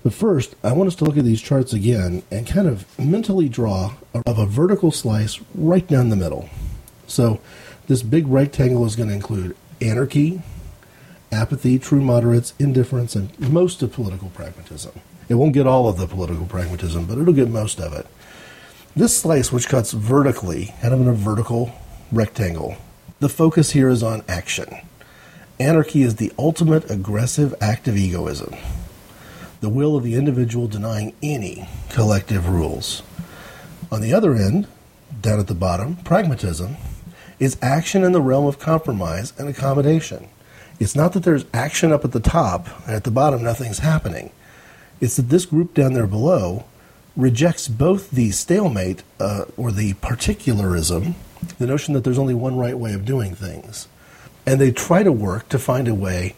But 0.02 0.16
first, 0.16 0.56
I 0.64 0.72
want 0.72 0.88
us 0.88 0.96
to 0.96 1.06
look 1.06 1.16
at 1.16 1.26
these 1.26 1.44
charts 1.44 1.74
again 1.74 2.24
and 2.32 2.48
kind 2.48 2.68
of 2.68 2.88
mentally 2.98 3.50
draw 3.50 3.94
of 4.26 4.40
a 4.40 4.48
vertical 4.48 4.90
slice 4.90 5.40
right 5.54 5.88
down 5.88 6.10
the 6.10 6.16
middle. 6.16 6.50
So 7.08 7.40
this 7.88 8.04
big 8.04 8.28
rectangle 8.28 8.86
is 8.86 8.96
going 8.96 9.10
to 9.10 9.16
include 9.16 9.56
anarchy, 9.82 10.42
apathy, 11.32 11.78
true 11.78 12.02
moderates, 12.02 12.54
indifference, 12.60 13.16
and 13.16 13.38
most 13.40 13.82
of 13.82 13.94
political 13.94 14.30
pragmatism. 14.30 15.00
It 15.28 15.36
won't 15.36 15.54
get 15.54 15.68
all 15.68 15.88
of 15.88 15.98
the 15.98 16.08
political 16.08 16.46
pragmatism, 16.46 17.06
but 17.06 17.18
it'll 17.18 17.34
get 17.34 17.50
most 17.50 17.80
of 17.80 17.94
it. 17.94 18.08
This 18.96 19.18
slice, 19.18 19.52
which 19.52 19.68
cuts 19.68 19.92
vertically, 19.92 20.74
kind 20.82 20.94
of 20.94 21.02
in 21.02 21.08
a 21.08 21.14
vertical 21.14 21.72
rectangle. 22.12 22.78
The 23.20 23.30
focus 23.30 23.72
here 23.72 23.90
is 23.90 24.04
on 24.04 24.24
action. 24.28 24.74
Anarchy 25.60 26.02
is 26.02 26.16
the 26.16 26.32
ultimate 26.38 26.90
aggressive 26.92 27.56
act 27.62 27.88
of 27.88 27.98
egoism, 27.98 28.56
the 29.62 29.70
will 29.70 29.96
of 29.96 30.04
the 30.04 30.16
individual 30.16 30.68
denying 30.68 31.14
any 31.24 31.68
collective 31.90 32.50
rules. 32.50 33.04
On 33.92 34.02
the 34.02 34.14
other 34.14 34.36
end, 34.36 34.68
down 35.22 35.40
at 35.40 35.48
the 35.48 35.56
bottom, 35.56 35.96
pragmatism 35.98 36.76
is 37.40 37.58
action 37.62 38.04
in 38.04 38.12
the 38.12 38.22
realm 38.22 38.46
of 38.46 38.60
compromise 38.60 39.34
and 39.38 39.48
accommodation. 39.48 40.28
It's 40.80 40.96
not 40.96 41.14
that 41.14 41.24
there's 41.24 41.46
action 41.54 41.92
up 41.92 42.04
at 42.04 42.12
the 42.12 42.20
top 42.20 42.68
and 42.86 42.96
at 42.96 43.04
the 43.04 43.12
bottom 43.12 43.44
nothing's 43.44 43.80
happening. 43.80 44.32
It's 45.00 45.16
that 45.18 45.30
this 45.30 45.46
group 45.46 45.74
down 45.74 45.94
there 45.94 46.08
below 46.08 46.66
rejects 47.16 47.68
both 47.68 48.12
the 48.12 48.32
stalemate 48.32 49.04
uh, 49.20 49.46
or 49.58 49.72
the 49.72 49.94
particularism 49.96 51.16
the 51.58 51.68
notion 51.68 51.94
that 51.94 52.04
there's 52.04 52.18
only 52.18 52.34
one 52.34 52.58
right 52.58 52.78
way 52.78 52.94
of 52.94 53.06
doing 53.06 53.36
things. 53.36 53.88
And 54.46 54.60
they 54.60 54.72
try 54.72 55.04
to 55.04 55.12
work 55.12 55.50
to 55.50 55.60
find 55.60 55.88
a 55.88 55.96
way 55.96 56.36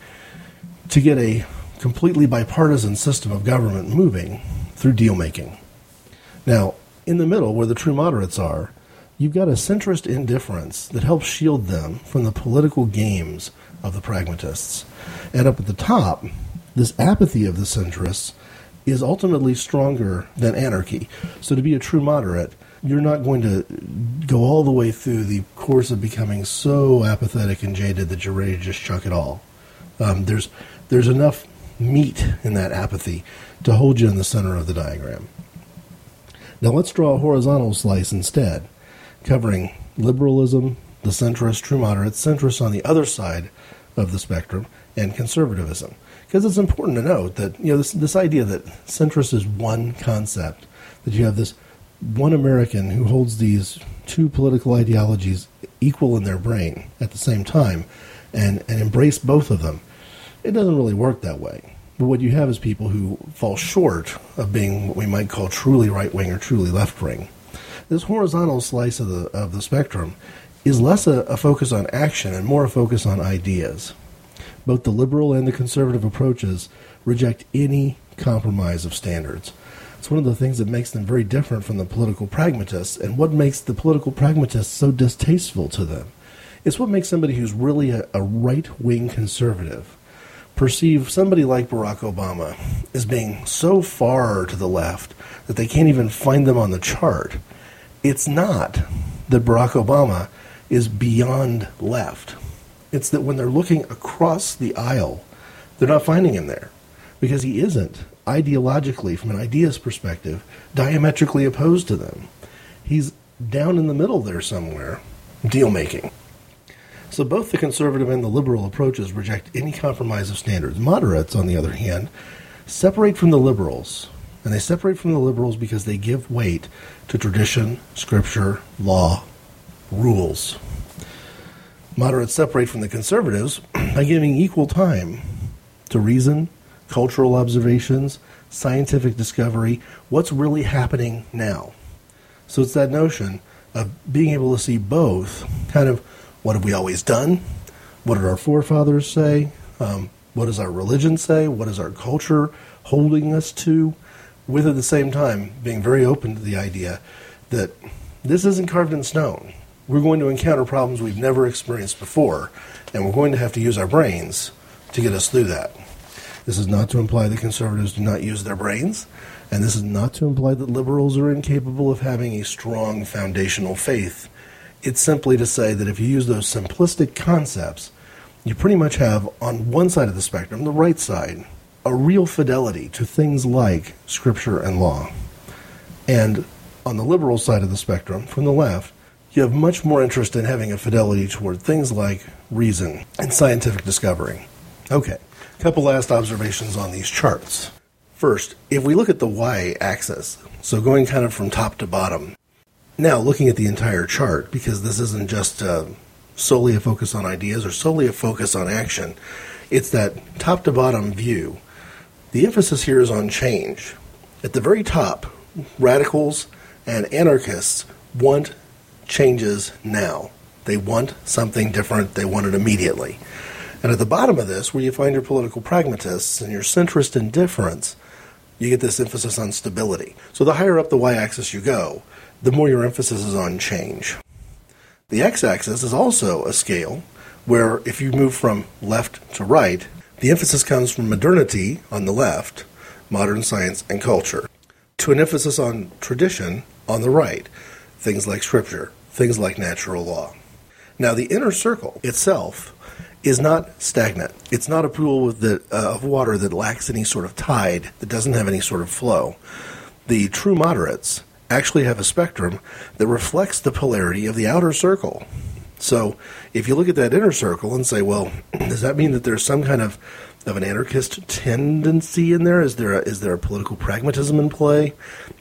to 0.90 1.02
get 1.02 1.18
a 1.18 1.46
completely 1.80 2.26
bipartisan 2.26 2.96
system 2.96 3.32
of 3.32 3.44
government 3.44 3.90
moving 3.90 4.42
through 4.76 4.94
deal 4.94 5.16
making. 5.16 5.58
Now, 6.46 6.76
in 7.06 7.18
the 7.18 7.26
middle, 7.26 7.54
where 7.54 7.68
the 7.68 7.76
true 7.76 7.94
moderates 7.94 8.40
are, 8.40 8.72
you've 9.18 9.34
got 9.34 9.48
a 9.48 9.54
centrist 9.54 10.06
indifference 10.06 10.88
that 10.90 11.04
helps 11.04 11.26
shield 11.26 11.66
them 11.68 12.00
from 12.00 12.24
the 12.24 12.32
political 12.32 12.86
games 12.86 13.52
of 13.84 13.94
the 13.94 14.02
pragmatists. 14.02 14.86
And 15.34 15.48
up 15.48 15.60
at 15.60 15.66
the 15.66 15.74
top, 15.74 16.26
this 16.76 16.98
apathy 17.00 17.46
of 17.46 17.58
the 17.58 17.64
centrists 17.64 18.34
is 18.86 19.04
ultimately 19.04 19.54
stronger 19.54 20.28
than 20.38 20.56
anarchy. 20.56 21.10
So 21.42 21.56
to 21.56 21.62
be 21.62 21.74
a 21.74 21.80
true 21.80 22.02
moderate, 22.02 22.54
you're 22.84 23.02
not 23.02 23.24
going 23.24 23.42
to 23.42 23.66
go 24.28 24.40
all 24.40 24.64
the 24.64 24.72
way 24.72 24.92
through 24.92 25.24
the 25.24 25.44
course 25.56 25.92
of 25.92 26.00
becoming 26.00 26.46
so 26.46 27.04
apathetic 27.04 27.64
and 27.64 27.76
jaded 27.76 28.10
that 28.10 28.24
you're 28.24 28.34
ready 28.34 28.54
to 28.54 28.64
just 28.64 28.80
chuck 28.80 29.06
it 29.06 29.12
all. 29.12 29.42
Um, 30.00 30.26
there's 30.26 30.50
there's 30.90 31.08
enough 31.08 31.46
meat 31.80 32.26
in 32.44 32.54
that 32.54 32.72
apathy 32.72 33.24
to 33.64 33.74
hold 33.74 34.00
you 34.00 34.08
in 34.08 34.16
the 34.16 34.24
center 34.24 34.56
of 34.56 34.68
the 34.68 34.74
diagram. 34.74 35.28
Now 36.62 36.70
let's 36.70 36.92
draw 36.92 37.14
a 37.14 37.20
horizontal 37.20 37.74
slice 37.74 38.12
instead, 38.12 38.68
covering 39.28 39.76
liberalism, 39.98 40.78
the 41.04 41.10
centrist, 41.10 41.62
true 41.62 41.78
moderates, 41.78 42.24
centrists 42.24 42.66
on 42.66 42.72
the 42.72 42.84
other 42.84 43.06
side 43.06 43.50
of 43.96 44.12
the 44.12 44.20
spectrum, 44.20 44.66
and 44.96 45.16
conservatism. 45.16 45.94
Because 46.26 46.46
it's 46.46 46.58
important 46.58 46.98
to 46.98 47.04
note 47.04 47.36
that 47.36 47.60
you 47.60 47.72
know 47.72 47.78
this, 47.78 47.92
this 47.92 48.16
idea 48.16 48.44
that 48.46 48.66
centrist 48.86 49.34
is 49.34 49.46
one 49.46 49.94
concept, 49.94 50.66
that 51.04 51.14
you 51.14 51.26
have 51.26 51.36
this 51.36 51.54
one 52.00 52.34
American 52.34 52.92
who 52.92 53.06
holds 53.06 53.38
these 53.38 53.80
two 54.06 54.30
political 54.30 54.74
ideologies 54.74 55.48
equal 55.82 56.16
in 56.16 56.24
their 56.24 56.38
brain 56.38 56.90
at 57.00 57.12
the 57.12 57.18
same 57.18 57.44
time 57.44 57.86
and, 58.34 58.64
and 58.68 58.82
embrace 58.82 59.18
both 59.18 59.52
of 59.52 59.62
them. 59.62 59.82
It 60.44 60.52
doesn't 60.52 60.78
really 60.78 60.94
work 60.94 61.22
that 61.22 61.40
way. 61.40 61.76
But 61.98 62.06
what 62.06 62.22
you 62.22 62.30
have 62.32 62.50
is 62.50 62.60
people 62.60 62.90
who 62.90 63.18
fall 63.34 63.58
short 63.58 64.16
of 64.38 64.54
being 64.54 64.88
what 64.88 64.98
we 64.98 65.08
might 65.08 65.30
call 65.30 65.50
truly 65.50 65.90
right 65.90 66.14
wing 66.14 66.32
or 66.32 66.38
truly 66.38 66.70
left 66.70 67.02
wing. 67.02 67.30
This 67.90 68.04
horizontal 68.04 68.60
slice 68.60 69.00
of 69.00 69.08
the, 69.08 69.30
of 69.30 69.54
the 69.54 69.62
spectrum 69.62 70.16
is 70.66 70.82
less 70.82 71.08
a, 71.08 71.22
a 71.22 71.38
focus 71.38 71.72
on 71.72 71.88
action 71.94 72.34
and 72.34 72.46
more 72.46 72.66
a 72.66 72.70
focus 72.70 73.06
on 73.06 73.22
ideas. 73.22 73.94
Both 74.66 74.84
the 74.84 74.92
liberal 74.92 75.34
and 75.34 75.48
the 75.48 75.54
conservative 75.54 76.04
approaches 76.04 76.68
reject 77.06 77.46
any 77.54 77.98
compromise 78.18 78.84
of 78.84 78.94
standards. 78.94 79.54
It's 79.98 80.12
one 80.12 80.18
of 80.18 80.26
the 80.26 80.36
things 80.36 80.58
that 80.58 80.68
makes 80.68 80.92
them 80.92 81.06
very 81.06 81.24
different 81.24 81.64
from 81.64 81.78
the 81.78 81.86
political 81.86 82.28
pragmatists, 82.28 82.98
and 82.98 83.18
what 83.18 83.32
makes 83.32 83.62
the 83.62 83.74
political 83.74 84.12
pragmatists 84.12 84.74
so 84.74 84.92
distasteful 84.92 85.70
to 85.70 85.86
them. 85.86 86.08
It's 86.66 86.78
what 86.78 86.90
makes 86.90 87.08
somebody 87.08 87.36
who's 87.36 87.54
really 87.54 87.92
a, 87.92 88.06
a 88.14 88.22
right 88.22 88.68
wing 88.82 89.08
conservative 89.08 89.96
perceive 90.58 91.10
somebody 91.10 91.46
like 91.46 91.70
Barack 91.70 92.00
Obama 92.00 92.58
as 92.94 93.06
being 93.06 93.46
so 93.46 93.82
far 93.82 94.46
to 94.46 94.56
the 94.56 94.68
left 94.68 95.14
that 95.46 95.56
they 95.56 95.68
can't 95.68 95.88
even 95.88 96.10
find 96.10 96.46
them 96.46 96.58
on 96.58 96.72
the 96.72 96.80
chart. 96.80 97.38
It's 98.10 98.26
not 98.26 98.80
that 99.28 99.44
Barack 99.44 99.72
Obama 99.72 100.30
is 100.70 100.88
beyond 100.88 101.68
left. 101.82 102.38
It's 102.90 103.10
that 103.10 103.20
when 103.20 103.36
they're 103.36 103.48
looking 103.48 103.84
across 103.84 104.56
the 104.56 104.74
aisle, 104.78 105.26
they're 105.78 105.90
not 105.90 106.06
finding 106.06 106.34
him 106.34 106.48
there 106.48 106.70
because 107.20 107.44
he 107.44 107.60
isn't 107.60 108.06
ideologically, 108.26 109.20
from 109.20 109.32
an 109.32 109.36
ideas 109.36 109.78
perspective, 109.78 110.42
diametrically 110.74 111.44
opposed 111.44 111.90
to 111.90 111.98
them. 111.98 112.30
He's 112.82 113.12
down 113.46 113.78
in 113.78 113.88
the 113.88 113.94
middle 113.94 114.22
there 114.22 114.40
somewhere, 114.40 115.02
deal 115.46 115.70
making. 115.70 116.10
So 117.10 117.26
both 117.26 117.52
the 117.52 117.58
conservative 117.58 118.10
and 118.10 118.24
the 118.24 118.30
liberal 118.30 118.66
approaches 118.66 119.12
reject 119.12 119.52
any 119.54 119.74
compromise 119.74 120.30
of 120.30 120.38
standards. 120.38 120.80
Moderates, 120.80 121.36
on 121.36 121.46
the 121.46 121.58
other 121.58 121.74
hand, 121.74 122.08
separate 122.66 123.18
from 123.18 123.32
the 123.32 123.38
liberals. 123.38 124.08
And 124.48 124.56
they 124.56 124.60
separate 124.60 124.98
from 124.98 125.12
the 125.12 125.20
liberals 125.20 125.58
because 125.58 125.84
they 125.84 125.98
give 125.98 126.32
weight 126.32 126.70
to 127.10 127.18
tradition, 127.18 127.82
scripture, 127.96 128.62
law, 128.80 129.26
rules. 129.92 130.58
Moderates 131.98 132.34
separate 132.34 132.70
from 132.70 132.80
the 132.80 132.88
conservatives 132.88 133.60
by 133.74 134.06
giving 134.06 134.38
equal 134.38 134.66
time 134.66 135.20
to 135.90 136.00
reason, 136.00 136.48
cultural 136.88 137.36
observations, 137.36 138.20
scientific 138.50 139.18
discovery, 139.18 139.82
what's 140.08 140.32
really 140.32 140.64
happening 140.64 141.26
now. 141.34 141.74
So 142.48 142.62
it's 142.62 142.74
that 142.74 142.90
notion 142.90 143.42
of 143.74 143.92
being 144.10 144.30
able 144.30 144.56
to 144.56 144.64
see 144.64 144.78
both 144.78 145.46
kind 145.74 145.90
of 145.90 146.00
what 146.44 146.54
have 146.54 146.64
we 146.64 146.72
always 146.72 147.04
done? 147.04 147.42
What 148.06 148.16
did 148.16 148.24
our 148.24 148.38
forefathers 148.38 149.12
say? 149.12 149.52
Um, 149.82 150.10
what 150.36 150.46
does 150.46 150.58
our 150.58 150.72
religion 150.72 151.18
say? 151.18 151.50
What 151.50 151.68
is 151.68 151.82
our 151.82 151.90
culture 151.90 152.50
holding 152.84 153.34
us 153.34 153.52
to? 153.52 153.94
With 154.48 154.66
at 154.66 154.76
the 154.76 154.84
same 154.84 155.12
time 155.12 155.52
being 155.62 155.82
very 155.82 156.06
open 156.06 156.36
to 156.36 156.42
the 156.42 156.56
idea 156.56 157.02
that 157.50 157.72
this 158.24 158.46
isn't 158.46 158.68
carved 158.68 158.94
in 158.94 159.04
stone. 159.04 159.54
We're 159.88 160.02
going 160.02 160.20
to 160.20 160.30
encounter 160.30 160.66
problems 160.66 161.02
we've 161.02 161.18
never 161.18 161.48
experienced 161.48 162.00
before, 162.00 162.52
and 162.94 163.06
we're 163.06 163.14
going 163.14 163.32
to 163.32 163.38
have 163.38 163.54
to 163.54 163.62
use 163.62 163.78
our 163.78 163.88
brains 163.88 164.52
to 164.94 165.02
get 165.02 165.14
us 165.14 165.30
through 165.30 165.46
that. 165.46 165.72
This 166.46 166.58
is 166.58 166.68
not 166.68 166.90
to 166.92 167.00
imply 167.00 167.28
that 167.28 167.40
conservatives 167.40 167.94
do 167.94 168.02
not 168.02 168.24
use 168.24 168.44
their 168.44 168.56
brains, 168.56 169.06
and 169.52 169.64
this 169.64 169.76
is 169.76 169.84
not 169.84 170.14
to 170.16 170.28
imply 170.28 170.54
that 170.54 170.70
liberals 170.70 171.18
are 171.18 171.32
incapable 171.32 171.92
of 171.92 172.00
having 172.00 172.34
a 172.34 172.46
strong 172.46 173.04
foundational 173.04 173.76
faith. 173.76 174.30
It's 174.82 175.02
simply 175.02 175.36
to 175.38 175.46
say 175.46 175.74
that 175.74 175.90
if 175.90 176.00
you 176.00 176.08
use 176.08 176.28
those 176.28 176.46
simplistic 176.46 177.16
concepts, 177.16 177.92
you 178.46 178.56
pretty 178.56 178.78
much 178.78 178.96
have 178.96 179.28
on 179.42 179.72
one 179.72 179.90
side 179.90 180.08
of 180.08 180.16
the 180.16 180.22
spectrum, 180.22 180.64
the 180.64 180.72
right 180.72 181.00
side, 181.00 181.46
a 181.88 181.96
real 181.96 182.26
fidelity 182.26 182.90
to 182.90 183.06
things 183.06 183.46
like 183.46 183.94
scripture 184.06 184.60
and 184.60 184.80
law. 184.80 185.10
And 186.08 186.44
on 186.86 186.98
the 186.98 187.04
liberal 187.04 187.38
side 187.38 187.64
of 187.64 187.70
the 187.70 187.78
spectrum, 187.78 188.26
from 188.26 188.46
the 188.46 188.52
left, 188.52 188.94
you 189.32 189.42
have 189.42 189.54
much 189.54 189.86
more 189.86 190.04
interest 190.04 190.36
in 190.36 190.46
having 190.46 190.72
a 190.72 190.78
fidelity 190.78 191.28
toward 191.28 191.62
things 191.62 191.92
like 191.92 192.26
reason 192.52 193.06
and 193.20 193.34
scientific 193.34 193.84
discovery. 193.84 194.48
Okay, 194.92 195.18
a 195.60 195.62
couple 195.62 195.84
last 195.84 196.12
observations 196.12 196.76
on 196.76 196.92
these 196.92 197.10
charts. 197.10 197.72
First, 198.16 198.56
if 198.70 198.84
we 198.84 198.96
look 198.96 199.10
at 199.10 199.20
the 199.20 199.28
y 199.28 199.76
axis, 199.80 200.38
so 200.62 200.82
going 200.82 201.06
kind 201.06 201.24
of 201.24 201.34
from 201.34 201.50
top 201.50 201.78
to 201.78 201.88
bottom, 201.88 202.36
now 202.98 203.20
looking 203.20 203.48
at 203.48 203.56
the 203.56 203.68
entire 203.68 204.06
chart, 204.06 204.52
because 204.52 204.82
this 204.82 205.00
isn't 205.00 205.30
just 205.30 205.62
uh, 205.62 205.86
solely 206.36 206.76
a 206.76 206.80
focus 206.80 207.14
on 207.14 207.26
ideas 207.26 207.66
or 207.66 207.72
solely 207.72 208.08
a 208.08 208.14
focus 208.14 208.56
on 208.56 208.68
action, 208.68 209.14
it's 209.70 209.92
that 209.92 210.14
top 210.40 210.64
to 210.64 210.72
bottom 210.72 211.14
view. 211.14 211.58
The 212.38 212.46
emphasis 212.46 212.84
here 212.84 213.00
is 213.00 213.10
on 213.10 213.30
change. 213.30 213.96
At 214.44 214.54
the 214.54 214.62
very 214.62 214.84
top, 214.84 215.26
radicals 215.80 216.46
and 216.86 217.12
anarchists 217.12 217.84
want 218.14 218.54
changes 219.08 219.72
now. 219.84 220.30
They 220.66 220.78
want 220.78 221.16
something 221.28 221.72
different, 221.72 222.14
they 222.14 222.26
want 222.26 222.46
it 222.46 222.54
immediately. 222.54 223.18
And 223.82 223.92
at 223.92 223.98
the 223.98 224.06
bottom 224.06 224.38
of 224.38 224.48
this, 224.48 224.72
where 224.72 224.84
you 224.84 224.92
find 224.92 225.14
your 225.14 225.24
political 225.24 225.64
pragmatists 225.64 226.40
and 226.40 226.52
your 226.52 226.62
centrist 226.62 227.16
indifference, 227.16 227.96
you 228.60 228.70
get 228.70 228.82
this 228.82 229.00
emphasis 229.00 229.40
on 229.40 229.52
stability. 229.52 230.16
So 230.32 230.44
the 230.44 230.54
higher 230.54 230.78
up 230.78 230.92
the 230.92 230.98
y 230.98 231.16
axis 231.16 231.56
you 231.56 231.60
go, 231.60 232.04
the 232.44 232.52
more 232.52 232.70
your 232.70 232.86
emphasis 232.86 233.26
is 233.26 233.34
on 233.34 233.58
change. 233.58 234.16
The 235.10 235.24
x 235.24 235.44
axis 235.44 235.82
is 235.82 235.92
also 235.92 236.46
a 236.46 236.54
scale 236.54 237.02
where 237.48 237.78
if 237.78 238.00
you 238.00 238.12
move 238.12 238.36
from 238.36 238.66
left 238.80 239.28
to 239.38 239.44
right, 239.44 239.88
the 240.20 240.32
emphasis 240.32 240.64
comes 240.64 240.92
from 240.92 241.10
modernity 241.10 241.80
on 241.92 242.06
the 242.06 242.12
left, 242.12 242.66
modern 243.10 243.44
science 243.44 243.84
and 243.90 244.02
culture, 244.02 244.50
to 244.98 245.12
an 245.12 245.20
emphasis 245.20 245.60
on 245.60 245.92
tradition 246.00 246.64
on 246.88 247.02
the 247.02 247.10
right, 247.10 247.48
things 248.00 248.28
like 248.28 248.42
scripture, 248.42 248.92
things 249.12 249.38
like 249.38 249.58
natural 249.58 250.04
law. 250.04 250.34
Now, 250.98 251.14
the 251.14 251.26
inner 251.26 251.52
circle 251.52 252.00
itself 252.04 252.74
is 253.24 253.40
not 253.40 253.82
stagnant. 253.82 254.34
It's 254.52 254.68
not 254.68 254.86
a 254.86 254.90
pool 254.90 255.32
the, 255.32 255.62
uh, 255.72 255.94
of 255.96 256.04
water 256.04 256.38
that 256.38 256.54
lacks 256.54 256.90
any 256.90 257.04
sort 257.04 257.26
of 257.26 257.36
tide, 257.36 257.92
that 258.00 258.10
doesn't 258.10 258.34
have 258.34 258.48
any 258.48 258.62
sort 258.62 258.82
of 258.82 258.90
flow. 258.90 259.36
The 260.08 260.30
true 260.30 260.56
moderates 260.56 261.24
actually 261.50 261.84
have 261.84 262.00
a 262.00 262.04
spectrum 262.04 262.60
that 262.98 263.08
reflects 263.08 263.60
the 263.60 263.72
polarity 263.72 264.26
of 264.26 264.36
the 264.36 264.48
outer 264.48 264.74
circle. 264.74 265.26
So, 265.80 266.18
if 266.54 266.68
you 266.68 266.76
look 266.76 266.90
at 266.90 266.96
that 266.96 267.14
inner 267.14 267.32
circle 267.32 267.76
and 267.76 267.86
say, 267.86 268.02
well, 268.02 268.32
does 268.54 268.82
that 268.82 268.98
mean 268.98 269.12
that 269.12 269.24
there's 269.24 269.46
some 269.46 269.64
kind 269.64 269.82
of 269.82 269.98
of 270.48 270.56
an 270.56 270.64
anarchist 270.64 271.28
tendency 271.28 272.32
in 272.32 272.46
there? 272.46 272.62
Is 272.62 272.78
there 272.78 272.94
a, 272.94 273.00
is 273.00 273.20
there 273.20 273.34
a 273.34 273.38
political 273.38 273.76
pragmatism 273.76 274.40
in 274.40 274.50
play? 274.50 274.94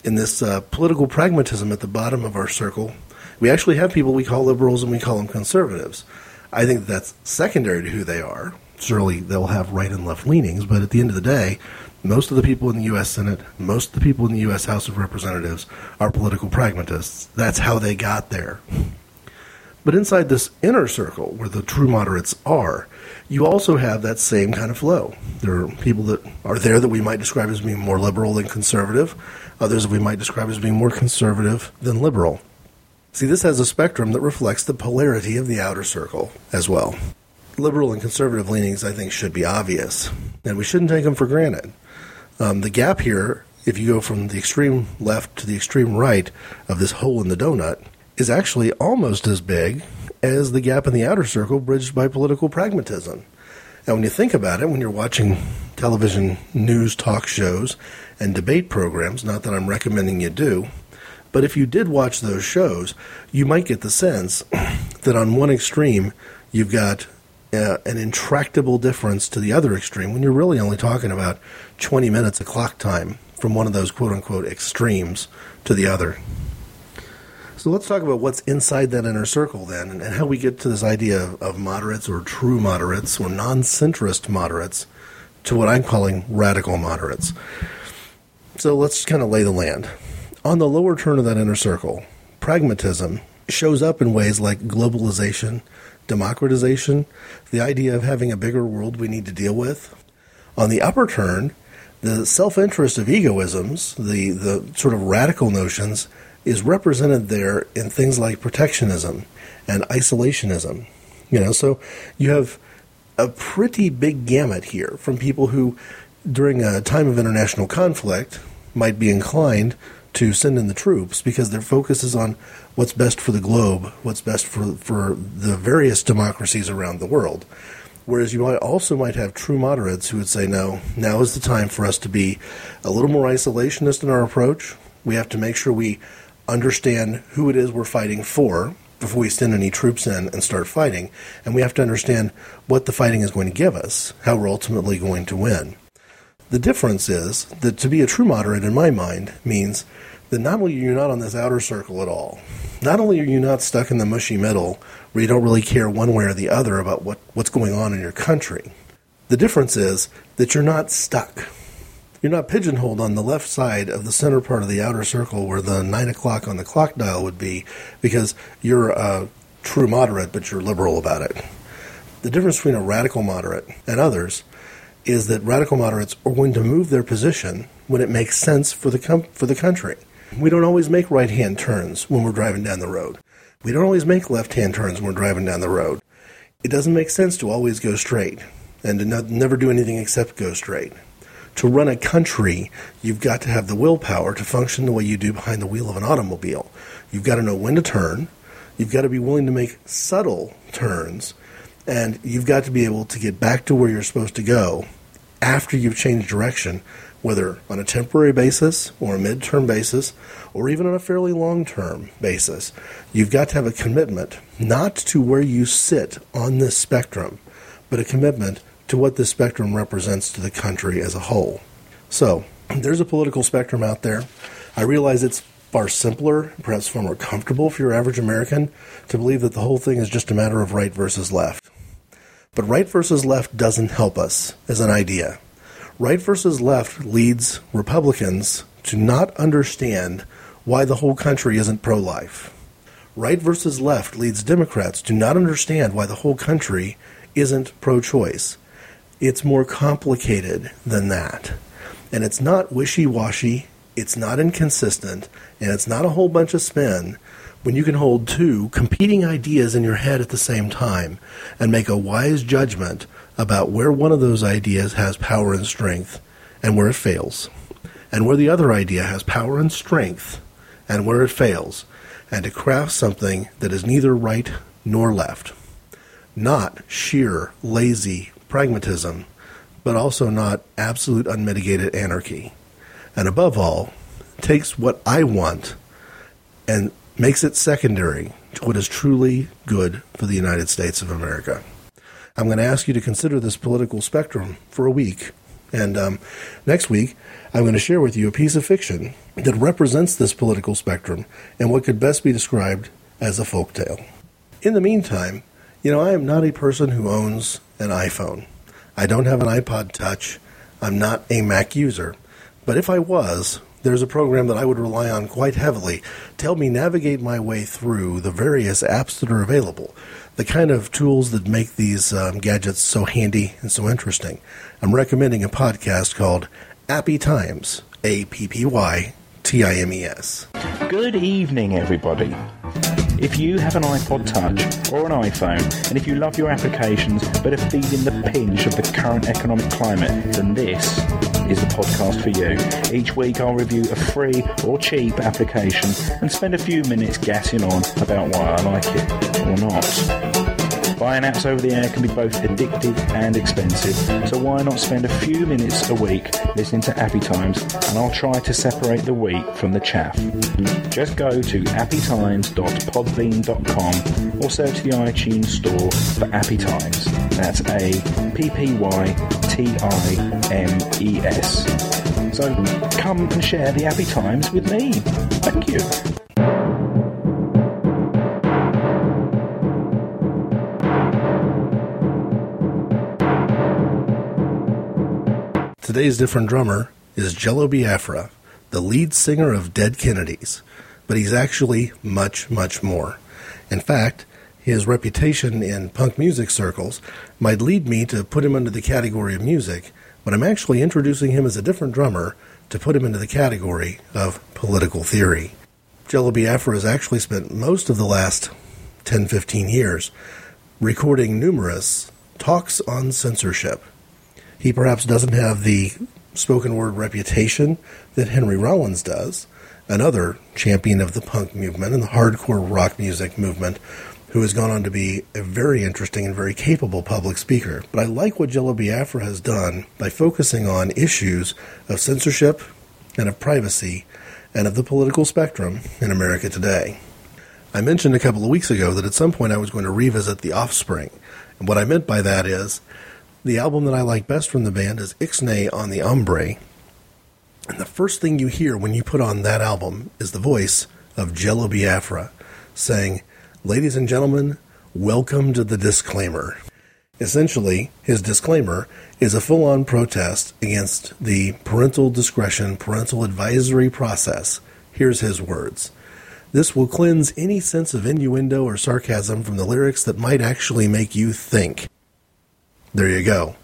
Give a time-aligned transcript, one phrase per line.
[0.05, 2.93] In this uh, political pragmatism at the bottom of our circle,
[3.39, 6.05] we actually have people we call liberals and we call them conservatives.
[6.53, 8.55] I think that's secondary to who they are.
[8.79, 11.59] Surely they'll have right and left leanings, but at the end of the day,
[12.03, 13.09] most of the people in the U.S.
[13.09, 14.67] Senate, most of the people in the U.S.
[14.67, 15.67] House of Representatives
[15.99, 17.27] are political pragmatists.
[17.35, 18.61] That's how they got there.
[19.87, 22.89] But inside this inner circle, where the true moderates are,
[23.29, 25.15] you also have that same kind of flow.
[25.43, 28.49] There are people that are there that we might describe as being more liberal than
[28.49, 29.15] conservative,
[29.61, 32.41] others that we might describe as being more conservative than liberal.
[33.13, 36.99] See, this has a spectrum that reflects the polarity of the outer circle as well.
[37.57, 40.11] Liberal and conservative leanings, I think, should be obvious,
[40.45, 41.73] and we shouldn't take them for granted.
[42.41, 46.29] Um, the gap here, if you go from the extreme left to the extreme right
[46.69, 47.85] of this hole in the donut,
[48.17, 49.83] is actually almost as big
[50.23, 53.25] as the gap in the outer circle bridged by political pragmatism.
[53.87, 55.37] And when you think about it, when you're watching
[55.77, 57.77] television news talk shows
[58.19, 60.67] and debate programs, not that I'm recommending you do,
[61.31, 62.95] but if you did watch those shows,
[63.31, 64.43] you might get the sense
[65.03, 66.13] that on one extreme,
[66.51, 67.07] you've got
[67.53, 71.39] uh, an intractable difference to the other extreme when you're really only talking about
[71.79, 75.29] 20 minutes of clock time from one of those quote unquote extremes
[75.65, 76.19] to the other.
[77.67, 80.69] So let's talk about what's inside that inner circle then, and, how we get to
[80.69, 84.87] this idea of, of moderates or true moderates or non centrist moderates
[85.43, 87.33] to what I'm calling radical moderates.
[88.57, 89.91] So let's kind of lay the land.
[90.45, 92.05] On the lower turn of that inner circle,
[92.39, 95.61] pragmatism shows up in ways like globalization,
[96.07, 97.05] democratization,
[97.51, 99.93] the idea of having a bigger world we need to deal with.
[100.57, 101.53] On the upper turn,
[102.01, 106.07] the self interest of egoisms, the, the sort of radical notions,
[106.47, 109.27] is represented there in things like protectionism
[109.69, 110.87] and isolationism.
[111.29, 111.81] You know, so
[112.17, 112.59] you have
[113.19, 115.77] a pretty big gamut here from people who,
[116.31, 118.39] during a time of international conflict,
[118.75, 119.75] might be inclined
[120.15, 122.37] to send in the troops because their focus is on
[122.77, 127.45] what's best for the globe, what's best for for the various democracies around the world.
[128.07, 131.41] Whereas you might also might have true moderates who would say, no, now is the
[131.41, 132.39] time for us to be
[132.85, 134.77] a little more isolationist in our approach.
[135.05, 135.99] We have to make sure we
[136.49, 140.67] understand who it is we're fighting for before we send any troops in and start
[140.67, 141.11] fighting.
[141.45, 142.31] And we have to understand
[142.67, 145.77] what the fighting is going to give us, how we're ultimately going to win.
[146.51, 149.85] The difference is that to be a true moderate, in my mind, means
[150.31, 152.39] that not only are you not on this outer circle at all,
[152.83, 154.79] not only are you not stuck in the mushy middle
[155.13, 157.93] where you don't really care one way or the other about what, what's going on
[157.93, 158.73] in your country,
[159.29, 161.49] the difference is that you're not stuck.
[162.23, 165.47] You're not pigeonholed on the left side of the center part of the outer circle
[165.47, 167.65] where the nine o'clock on the clock dial would be
[168.01, 169.29] because you're a
[169.63, 171.45] true moderate, but you're liberal about it.
[172.23, 174.45] The difference between a radical moderate and others
[175.05, 178.91] is that radical moderates are going to move their position when it makes sense for
[178.91, 179.97] the com- for the country.
[180.39, 183.19] We don't always make right hand turns when we're driving down the road.
[183.63, 186.01] We don't always make left hand turns when we're driving down the road.
[186.65, 188.41] It doesn't make sense to always go straight
[188.83, 190.93] and to not, never do anything except go straight.
[191.57, 192.71] To run a country,
[193.03, 195.89] you've got to have the willpower to function the way you do behind the wheel
[195.89, 196.71] of an automobile.
[197.11, 198.29] You've got to know when to turn.
[198.77, 201.35] You've got to be willing to make subtle turns.
[201.87, 204.85] And you've got to be able to get back to where you're supposed to go
[205.41, 206.83] after you've changed direction
[207.27, 210.13] whether on a temporary basis or a midterm basis
[210.55, 212.73] or even on a fairly long term basis.
[213.13, 217.41] You've got to have a commitment not to where you sit on this spectrum,
[217.91, 221.61] but a commitment to what this spectrum represents to the country as a whole.
[222.09, 224.25] So, there's a political spectrum out there.
[224.77, 228.71] I realize it's far simpler, perhaps far more comfortable for your average American
[229.09, 231.69] to believe that the whole thing is just a matter of right versus left.
[232.55, 235.39] But right versus left doesn't help us as an idea.
[235.99, 240.23] Right versus left leads Republicans to not understand
[240.65, 242.53] why the whole country isn't pro life.
[243.15, 246.97] Right versus left leads Democrats to not understand why the whole country
[247.35, 248.59] isn't pro choice.
[249.19, 251.55] It's more complicated than that.
[252.13, 256.61] And it's not wishy washy, it's not inconsistent, and it's not a whole bunch of
[256.61, 257.17] spin
[257.63, 261.19] when you can hold two competing ideas in your head at the same time
[261.59, 263.07] and make a wise judgment
[263.39, 266.21] about where one of those ideas has power and strength
[266.63, 267.49] and where it fails,
[268.13, 270.43] and where the other idea has power and strength
[270.91, 271.87] and where it fails,
[272.31, 274.53] and to craft something that is neither right
[274.85, 275.55] nor left.
[276.37, 279.27] Not sheer, lazy pragmatism,
[279.85, 282.53] but also not absolute unmitigated anarchy.
[283.15, 283.93] And above all,
[284.41, 285.75] takes what I want
[286.69, 291.63] and makes it secondary to what is truly good for the United States of America.
[292.37, 295.33] I'm going to ask you to consider this political spectrum for a week.
[295.73, 296.19] And um,
[296.67, 297.17] next week,
[297.55, 301.25] I'm going to share with you a piece of fiction that represents this political spectrum
[301.59, 302.91] and what could best be described
[303.21, 303.99] as a folk tale.
[304.63, 305.43] In the meantime,
[305.87, 308.49] you know, I am not a person who owns an iPhone.
[308.97, 310.41] I don't have an iPod Touch.
[310.83, 312.17] I'm not a Mac user.
[312.65, 316.03] But if I was, there's a program that I would rely on quite heavily
[316.39, 319.95] to help me navigate my way through the various apps that are available,
[320.35, 324.41] the kind of tools that make these um, gadgets so handy and so interesting.
[324.83, 326.49] I'm recommending a podcast called
[326.89, 329.15] Appy Times, A P P Y
[329.45, 330.49] T I M E S.
[330.89, 332.35] Good evening, everybody.
[333.19, 337.27] If you have an iPod Touch or an iPhone, and if you love your applications
[337.41, 340.99] but are feeling the pinch of the current economic climate, then this
[341.49, 342.95] is the podcast for you.
[342.95, 345.91] Each week I'll review a free or cheap application
[346.21, 350.46] and spend a few minutes gassing on about why I like it or not.
[350.99, 353.95] Buying apps over the air can be both addictive and expensive,
[354.29, 358.11] so why not spend a few minutes a week listening to Appy Times and I'll
[358.11, 360.17] try to separate the wheat from the chaff.
[360.91, 367.05] Just go to appytimes.podbean.com or search the iTunes store for Appy Times.
[367.37, 367.93] That's A
[368.35, 369.15] P P Y
[369.51, 370.17] T I
[370.51, 371.67] M E S.
[372.35, 372.55] So
[372.93, 374.93] come and share the Appy Times with me.
[374.93, 375.81] Thank you.
[385.97, 388.29] Today's different drummer is Jello Biafra,
[388.69, 390.61] the lead singer of Dead Kennedys,
[391.07, 393.19] but he's actually much, much more.
[393.71, 394.27] In fact,
[394.61, 397.01] his reputation in punk music circles
[397.41, 399.91] might lead me to put him under the category of music,
[400.23, 402.37] but I'm actually introducing him as a different drummer
[402.69, 405.53] to put him into the category of political theory.
[406.09, 408.51] Jello Biafra has actually spent most of the last
[409.05, 410.11] 10 15 years
[410.79, 413.83] recording numerous talks on censorship
[414.67, 415.93] he perhaps doesn't have the
[416.35, 417.79] spoken word reputation
[418.17, 419.47] that Henry Rollins does,
[419.89, 423.79] another champion of the punk movement and the hardcore rock music movement,
[424.31, 427.85] who has gone on to be a very interesting and very capable public speaker.
[427.93, 431.55] But I like what Jello Biafra has done by focusing on issues
[431.89, 432.61] of censorship
[433.17, 434.05] and of privacy
[434.53, 436.99] and of the political spectrum in America today.
[437.73, 439.93] I mentioned a couple of weeks ago that at some point I was going to
[439.93, 441.11] revisit The Offspring.
[441.61, 442.81] And what I meant by that is
[443.47, 446.57] the album that I like best from the band is Ixnay on the Hombre.
[447.69, 450.89] And the first thing you hear when you put on that album is the voice
[451.17, 452.33] of Jello Biafra
[452.75, 453.23] saying,
[453.65, 454.59] Ladies and gentlemen,
[454.97, 456.59] welcome to the disclaimer.
[457.21, 458.89] Essentially, his disclaimer
[459.21, 464.61] is a full on protest against the parental discretion, parental advisory process.
[464.91, 465.93] Here's his words.
[466.51, 470.89] This will cleanse any sense of innuendo or sarcasm from the lyrics that might actually
[470.89, 471.87] make you think.
[472.97, 473.57] There you go.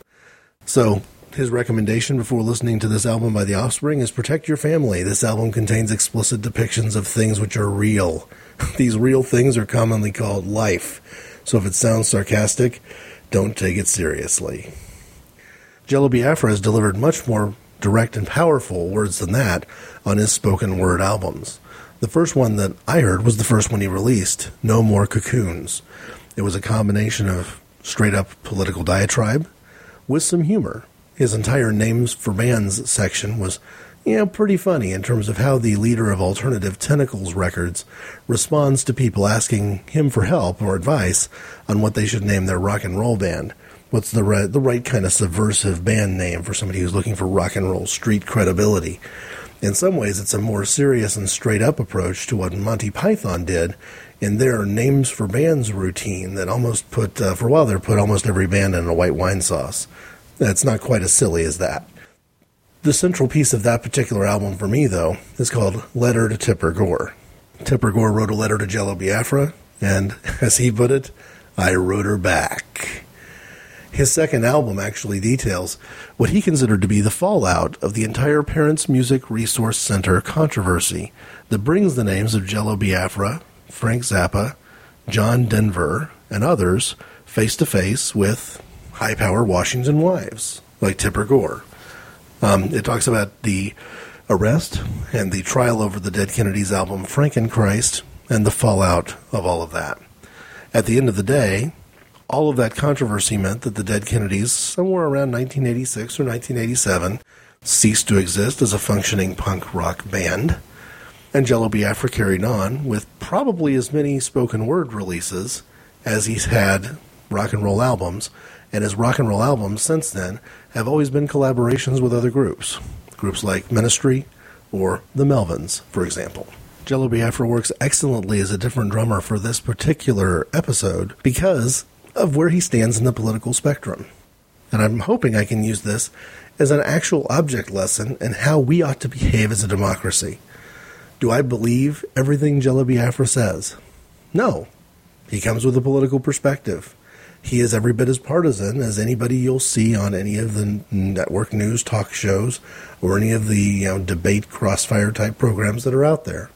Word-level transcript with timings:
So, 0.67 1.01
his 1.33 1.49
recommendation 1.49 2.19
before 2.19 2.43
listening 2.43 2.79
to 2.81 2.87
this 2.87 3.07
album 3.07 3.33
by 3.33 3.45
The 3.45 3.55
Offspring 3.55 4.01
is 4.01 4.11
protect 4.11 4.47
your 4.47 4.59
family. 4.59 5.03
This 5.03 5.25
album 5.25 5.53
contains 5.53 5.91
explicit 5.91 6.43
depictions 6.43 6.97
of 6.97 7.07
things 7.07 7.41
which 7.41 7.57
are 7.57 7.71
real. 7.71 8.29
These 8.77 8.99
real 8.99 9.23
things 9.23 9.57
are 9.57 9.65
commonly 9.65 10.13
called 10.13 10.47
life. 10.47 11.41
So 11.45 11.57
if 11.57 11.65
it 11.65 11.75
sounds 11.75 12.09
sarcastic, 12.09 12.83
don't 13.31 13.57
take 13.57 13.79
it 13.79 13.89
seriously. 13.89 14.75
Jello 15.87 16.11
Biafra 16.11 16.51
has 16.51 16.61
delivered 16.61 16.99
much 16.99 17.27
more 17.27 17.55
direct 17.81 18.19
and 18.19 18.27
powerful 18.27 18.91
words 18.91 19.19
than 19.19 19.33
that 19.33 19.65
on 20.05 20.19
his 20.19 20.31
spoken 20.31 20.77
word 20.77 21.01
albums. 21.01 21.59
The 22.01 22.07
first 22.07 22.37
one 22.37 22.57
that 22.57 22.77
I 22.87 23.01
heard 23.01 23.25
was 23.25 23.39
the 23.39 23.45
first 23.45 23.73
one 23.73 23.81
he 23.81 23.87
released, 23.87 24.51
No 24.63 24.83
More 24.83 25.07
Cocoons. 25.07 25.81
It 26.37 26.43
was 26.43 26.55
a 26.55 26.61
combination 26.61 27.31
of 27.31 27.62
straight 27.83 28.15
up 28.15 28.29
political 28.43 28.85
diatribe 28.85 29.49
with 30.09 30.23
some 30.23 30.43
humor. 30.43 30.85
His 31.15 31.35
entire 31.35 31.73
names 31.73 32.13
for 32.13 32.33
bands 32.33 32.91
section 32.91 33.39
was, 33.39 33.59
you 34.05 34.17
know, 34.17 34.27
pretty 34.27 34.57
funny 34.57 34.93
in 34.93 35.03
terms 35.03 35.29
of 35.29 35.39
how 35.39 35.59
the 35.59 35.77
leader 35.77 36.11
of 36.11 36.21
Alternative 36.21 36.79
Tentacles 36.79 37.35
Records 37.35 37.85
responds 38.27 38.83
to 38.85 38.95
people 38.95 39.27
asking 39.27 39.85
him 39.91 40.11
for 40.11 40.25
help 40.25 40.63
or 40.63 40.75
advice 40.75 41.29
on 41.69 41.81
what 41.81 41.95
they 41.95 42.07
should 42.07 42.25
name 42.25 42.47
their 42.47 42.59
rock 42.59 42.85
and 42.85 42.99
roll 42.99 43.17
band. 43.17 43.53
What's 43.91 44.11
the 44.11 44.23
the 44.51 44.61
right 44.61 44.85
kind 44.85 45.05
of 45.05 45.13
subversive 45.13 45.85
band 45.85 46.17
name 46.17 46.43
for 46.43 46.55
somebody 46.55 46.81
who's 46.81 46.95
looking 46.95 47.15
for 47.15 47.27
rock 47.27 47.57
and 47.57 47.71
roll 47.71 47.87
street 47.87 48.25
credibility? 48.25 49.01
In 49.61 49.75
some 49.75 49.97
ways, 49.97 50.19
it's 50.19 50.35
a 50.35 50.41
more 50.41 50.65
serious 50.65 51.15
and 51.15 51.31
straight 51.31 51.63
up 51.63 51.79
approach 51.79 52.27
to 52.27 52.37
what 52.37 52.53
Monty 52.53 52.91
Python 52.91 53.45
did 53.45 53.77
in 54.23 54.39
their 54.39 54.65
names 54.65 55.11
for 55.11 55.27
bands 55.27 55.73
routine 55.73 56.35
that 56.35 56.49
almost 56.49 56.89
put, 56.93 57.21
uh, 57.21 57.35
for 57.35 57.49
a 57.49 57.51
while 57.51 57.67
there, 57.67 57.81
put 57.81 57.99
almost 57.99 58.25
every 58.25 58.47
band 58.47 58.73
in 58.73 58.87
a 58.87 58.95
white 58.95 59.17
wine 59.17 59.41
sauce. 59.41 59.89
That's 60.39 60.65
not 60.65 60.81
quite 60.81 61.03
as 61.03 61.13
silly 61.13 61.43
as 61.43 61.59
that. 61.59 61.89
The 62.83 62.93
central 62.93 63.29
piece 63.29 63.53
of 63.53 63.65
that 63.65 63.83
particular 63.83 64.25
album 64.25 64.57
for 64.57 64.69
me, 64.69 64.87
though, 64.87 65.17
is 65.39 65.51
called 65.51 65.85
Letter 65.93 66.29
to 66.29 66.39
Tipper 66.39 66.71
Gore. 66.71 67.17
Tipper 67.65 67.91
Gore 67.91 68.13
wrote 68.13 68.31
a 68.31 68.35
letter 68.35 68.59
to 68.59 68.67
Jello 68.67 68.95
Biafra, 68.95 69.55
and 69.81 70.15
as 70.41 70.59
he 70.59 70.71
put 70.71 70.93
it, 70.93 71.11
I 71.59 71.75
wrote 71.75 72.07
her 72.07 72.17
back. 72.17 73.05
His 73.91 74.13
second 74.13 74.47
album 74.47 74.79
actually 74.79 75.19
details 75.19 75.75
what 76.17 76.31
he 76.31 76.41
considered 76.41 76.81
to 76.83 76.89
be 76.89 77.01
the 77.01 77.11
fallout 77.11 77.77
of 77.83 77.95
the 77.95 78.05
entire 78.05 78.45
Parents 78.45 78.89
Music 78.89 79.29
Resource 79.29 79.79
Center 79.79 80.21
controversy 80.21 81.13
that 81.49 81.59
brings 81.59 81.97
the 81.97 82.05
names 82.05 82.37
of 82.37 82.47
Jello 82.47 82.77
Biafra, 82.77 83.43
Frank 83.73 84.05
Zappa, 84.05 84.55
John 85.09 85.47
Denver, 85.47 86.11
and 86.31 86.45
others 86.45 86.95
face 87.25 87.57
to 87.57 87.67
face 87.67 88.15
with 88.15 88.63
high 88.93 89.17
power 89.17 89.43
Washington 89.43 90.01
wives 90.01 90.61
like 90.81 90.99
Tipper 90.99 91.25
Gore. 91.25 91.65
Um, 92.43 92.65
it 92.75 92.85
talks 92.85 93.09
about 93.09 93.43
the 93.43 93.73
arrest 94.31 94.81
and 95.13 95.33
the 95.33 95.43
trial 95.43 95.83
over 95.83 95.99
the 95.99 96.11
Dead 96.11 96.29
Kennedys 96.29 96.71
album 96.71 97.05
Frankenchrist 97.05 98.03
and 98.29 98.47
the 98.47 98.51
fallout 98.51 99.17
of 99.33 99.45
all 99.45 99.63
of 99.63 99.73
that. 99.73 99.99
At 100.73 100.87
the 100.87 100.97
end 100.97 101.09
of 101.09 101.17
the 101.17 101.23
day, 101.23 101.73
all 102.29 102.51
of 102.51 102.57
that 102.57 102.77
controversy 102.77 103.37
meant 103.37 103.63
that 103.63 103.75
the 103.75 103.83
Dead 103.83 104.07
Kennedys, 104.07 104.53
somewhere 104.53 105.05
around 105.05 105.33
1986 105.33 106.21
or 106.21 106.25
1987, 106.25 107.21
ceased 107.63 108.07
to 108.09 108.19
exist 108.19 108.63
as 108.63 108.73
a 108.73 108.79
functioning 108.79 109.35
punk 109.35 109.75
rock 109.75 110.09
band. 110.09 110.59
And 111.35 111.47
Jello 111.47 111.69
Biafra 111.69 112.11
carried 112.11 112.45
on 112.45 112.85
with 112.85 113.07
probably 113.19 113.75
as 113.75 113.93
many 113.93 114.21
spoken 114.21 114.67
word 114.67 114.93
releases 114.93 115.63
as 116.05 116.27
he's 116.27 116.47
had 116.47 116.99
rock 117.31 117.53
and 117.53 117.65
roll 117.65 117.81
albums. 117.81 118.31
And 118.73 118.85
his 118.85 118.95
rock 118.95 119.19
and 119.19 119.29
roll 119.29 119.43
albums 119.43 119.83
since 119.83 120.11
then 120.11 120.41
have 120.71 120.89
always 120.89 121.11
been 121.11 121.29
collaborations 121.29 122.01
with 122.01 122.13
other 122.13 122.31
groups. 122.31 122.79
Groups 123.17 123.43
like 123.43 123.73
Ministry 123.73 124.27
or 124.71 125.03
the 125.15 125.25
Melvins, 125.25 125.83
for 125.91 126.05
example. 126.05 126.47
Jello 126.85 127.09
Biafra 127.09 127.47
works 127.47 127.73
excellently 127.81 128.41
as 128.41 128.51
a 128.51 128.59
different 128.59 128.91
drummer 128.91 129.21
for 129.21 129.39
this 129.39 129.61
particular 129.61 130.47
episode 130.53 131.15
because 131.23 131.85
of 132.15 132.37
where 132.37 132.49
he 132.49 132.61
stands 132.61 132.99
in 132.99 133.05
the 133.05 133.13
political 133.13 133.55
spectrum. 133.55 134.07
And 134.73 134.83
I'm 134.83 135.01
hoping 135.01 135.37
I 135.37 135.45
can 135.45 135.65
use 135.65 135.83
this 135.83 136.11
as 136.59 136.71
an 136.71 136.81
actual 136.81 137.27
object 137.31 137.71
lesson 137.71 138.17
in 138.21 138.33
how 138.33 138.59
we 138.59 138.83
ought 138.83 139.01
to 139.01 139.09
behave 139.09 139.53
as 139.53 139.63
a 139.63 139.69
democracy. 139.69 140.39
Do 141.23 141.31
I 141.31 141.41
believe 141.41 142.05
everything 142.17 142.61
Jello 142.61 142.83
Biafra 142.85 143.29
says? 143.29 143.77
No. 144.35 144.67
He 145.31 145.41
comes 145.41 145.65
with 145.65 145.77
a 145.77 145.81
political 145.81 146.19
perspective. 146.19 146.97
He 147.41 147.61
is 147.61 147.73
every 147.73 147.93
bit 147.93 148.09
as 148.09 148.19
partisan 148.19 148.83
as 148.83 148.99
anybody 148.99 149.37
you'll 149.37 149.61
see 149.61 149.95
on 149.95 150.17
any 150.17 150.37
of 150.37 150.55
the 150.55 150.81
network 150.91 151.53
news 151.53 151.85
talk 151.85 152.13
shows 152.13 152.59
or 153.01 153.17
any 153.17 153.31
of 153.31 153.47
the 153.47 153.61
you 153.61 153.85
know, 153.85 153.99
debate 154.01 154.51
crossfire 154.51 155.13
type 155.13 155.39
programs 155.39 155.85
that 155.85 155.95
are 155.95 156.05
out 156.05 156.25
there. 156.25 156.51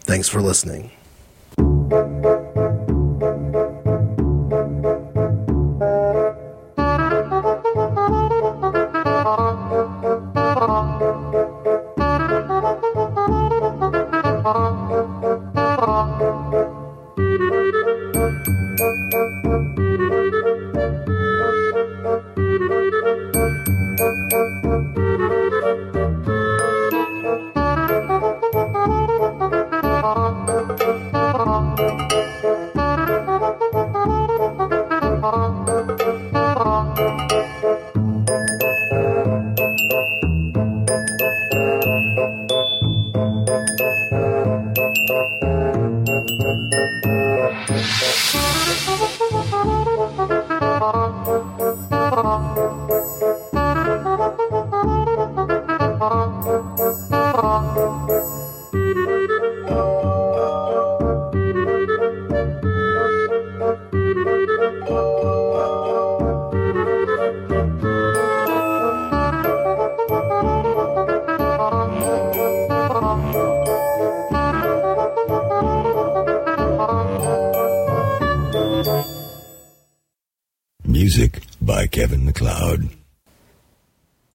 Thanks 0.02 0.28
for 0.28 0.42
listening. 0.42 0.92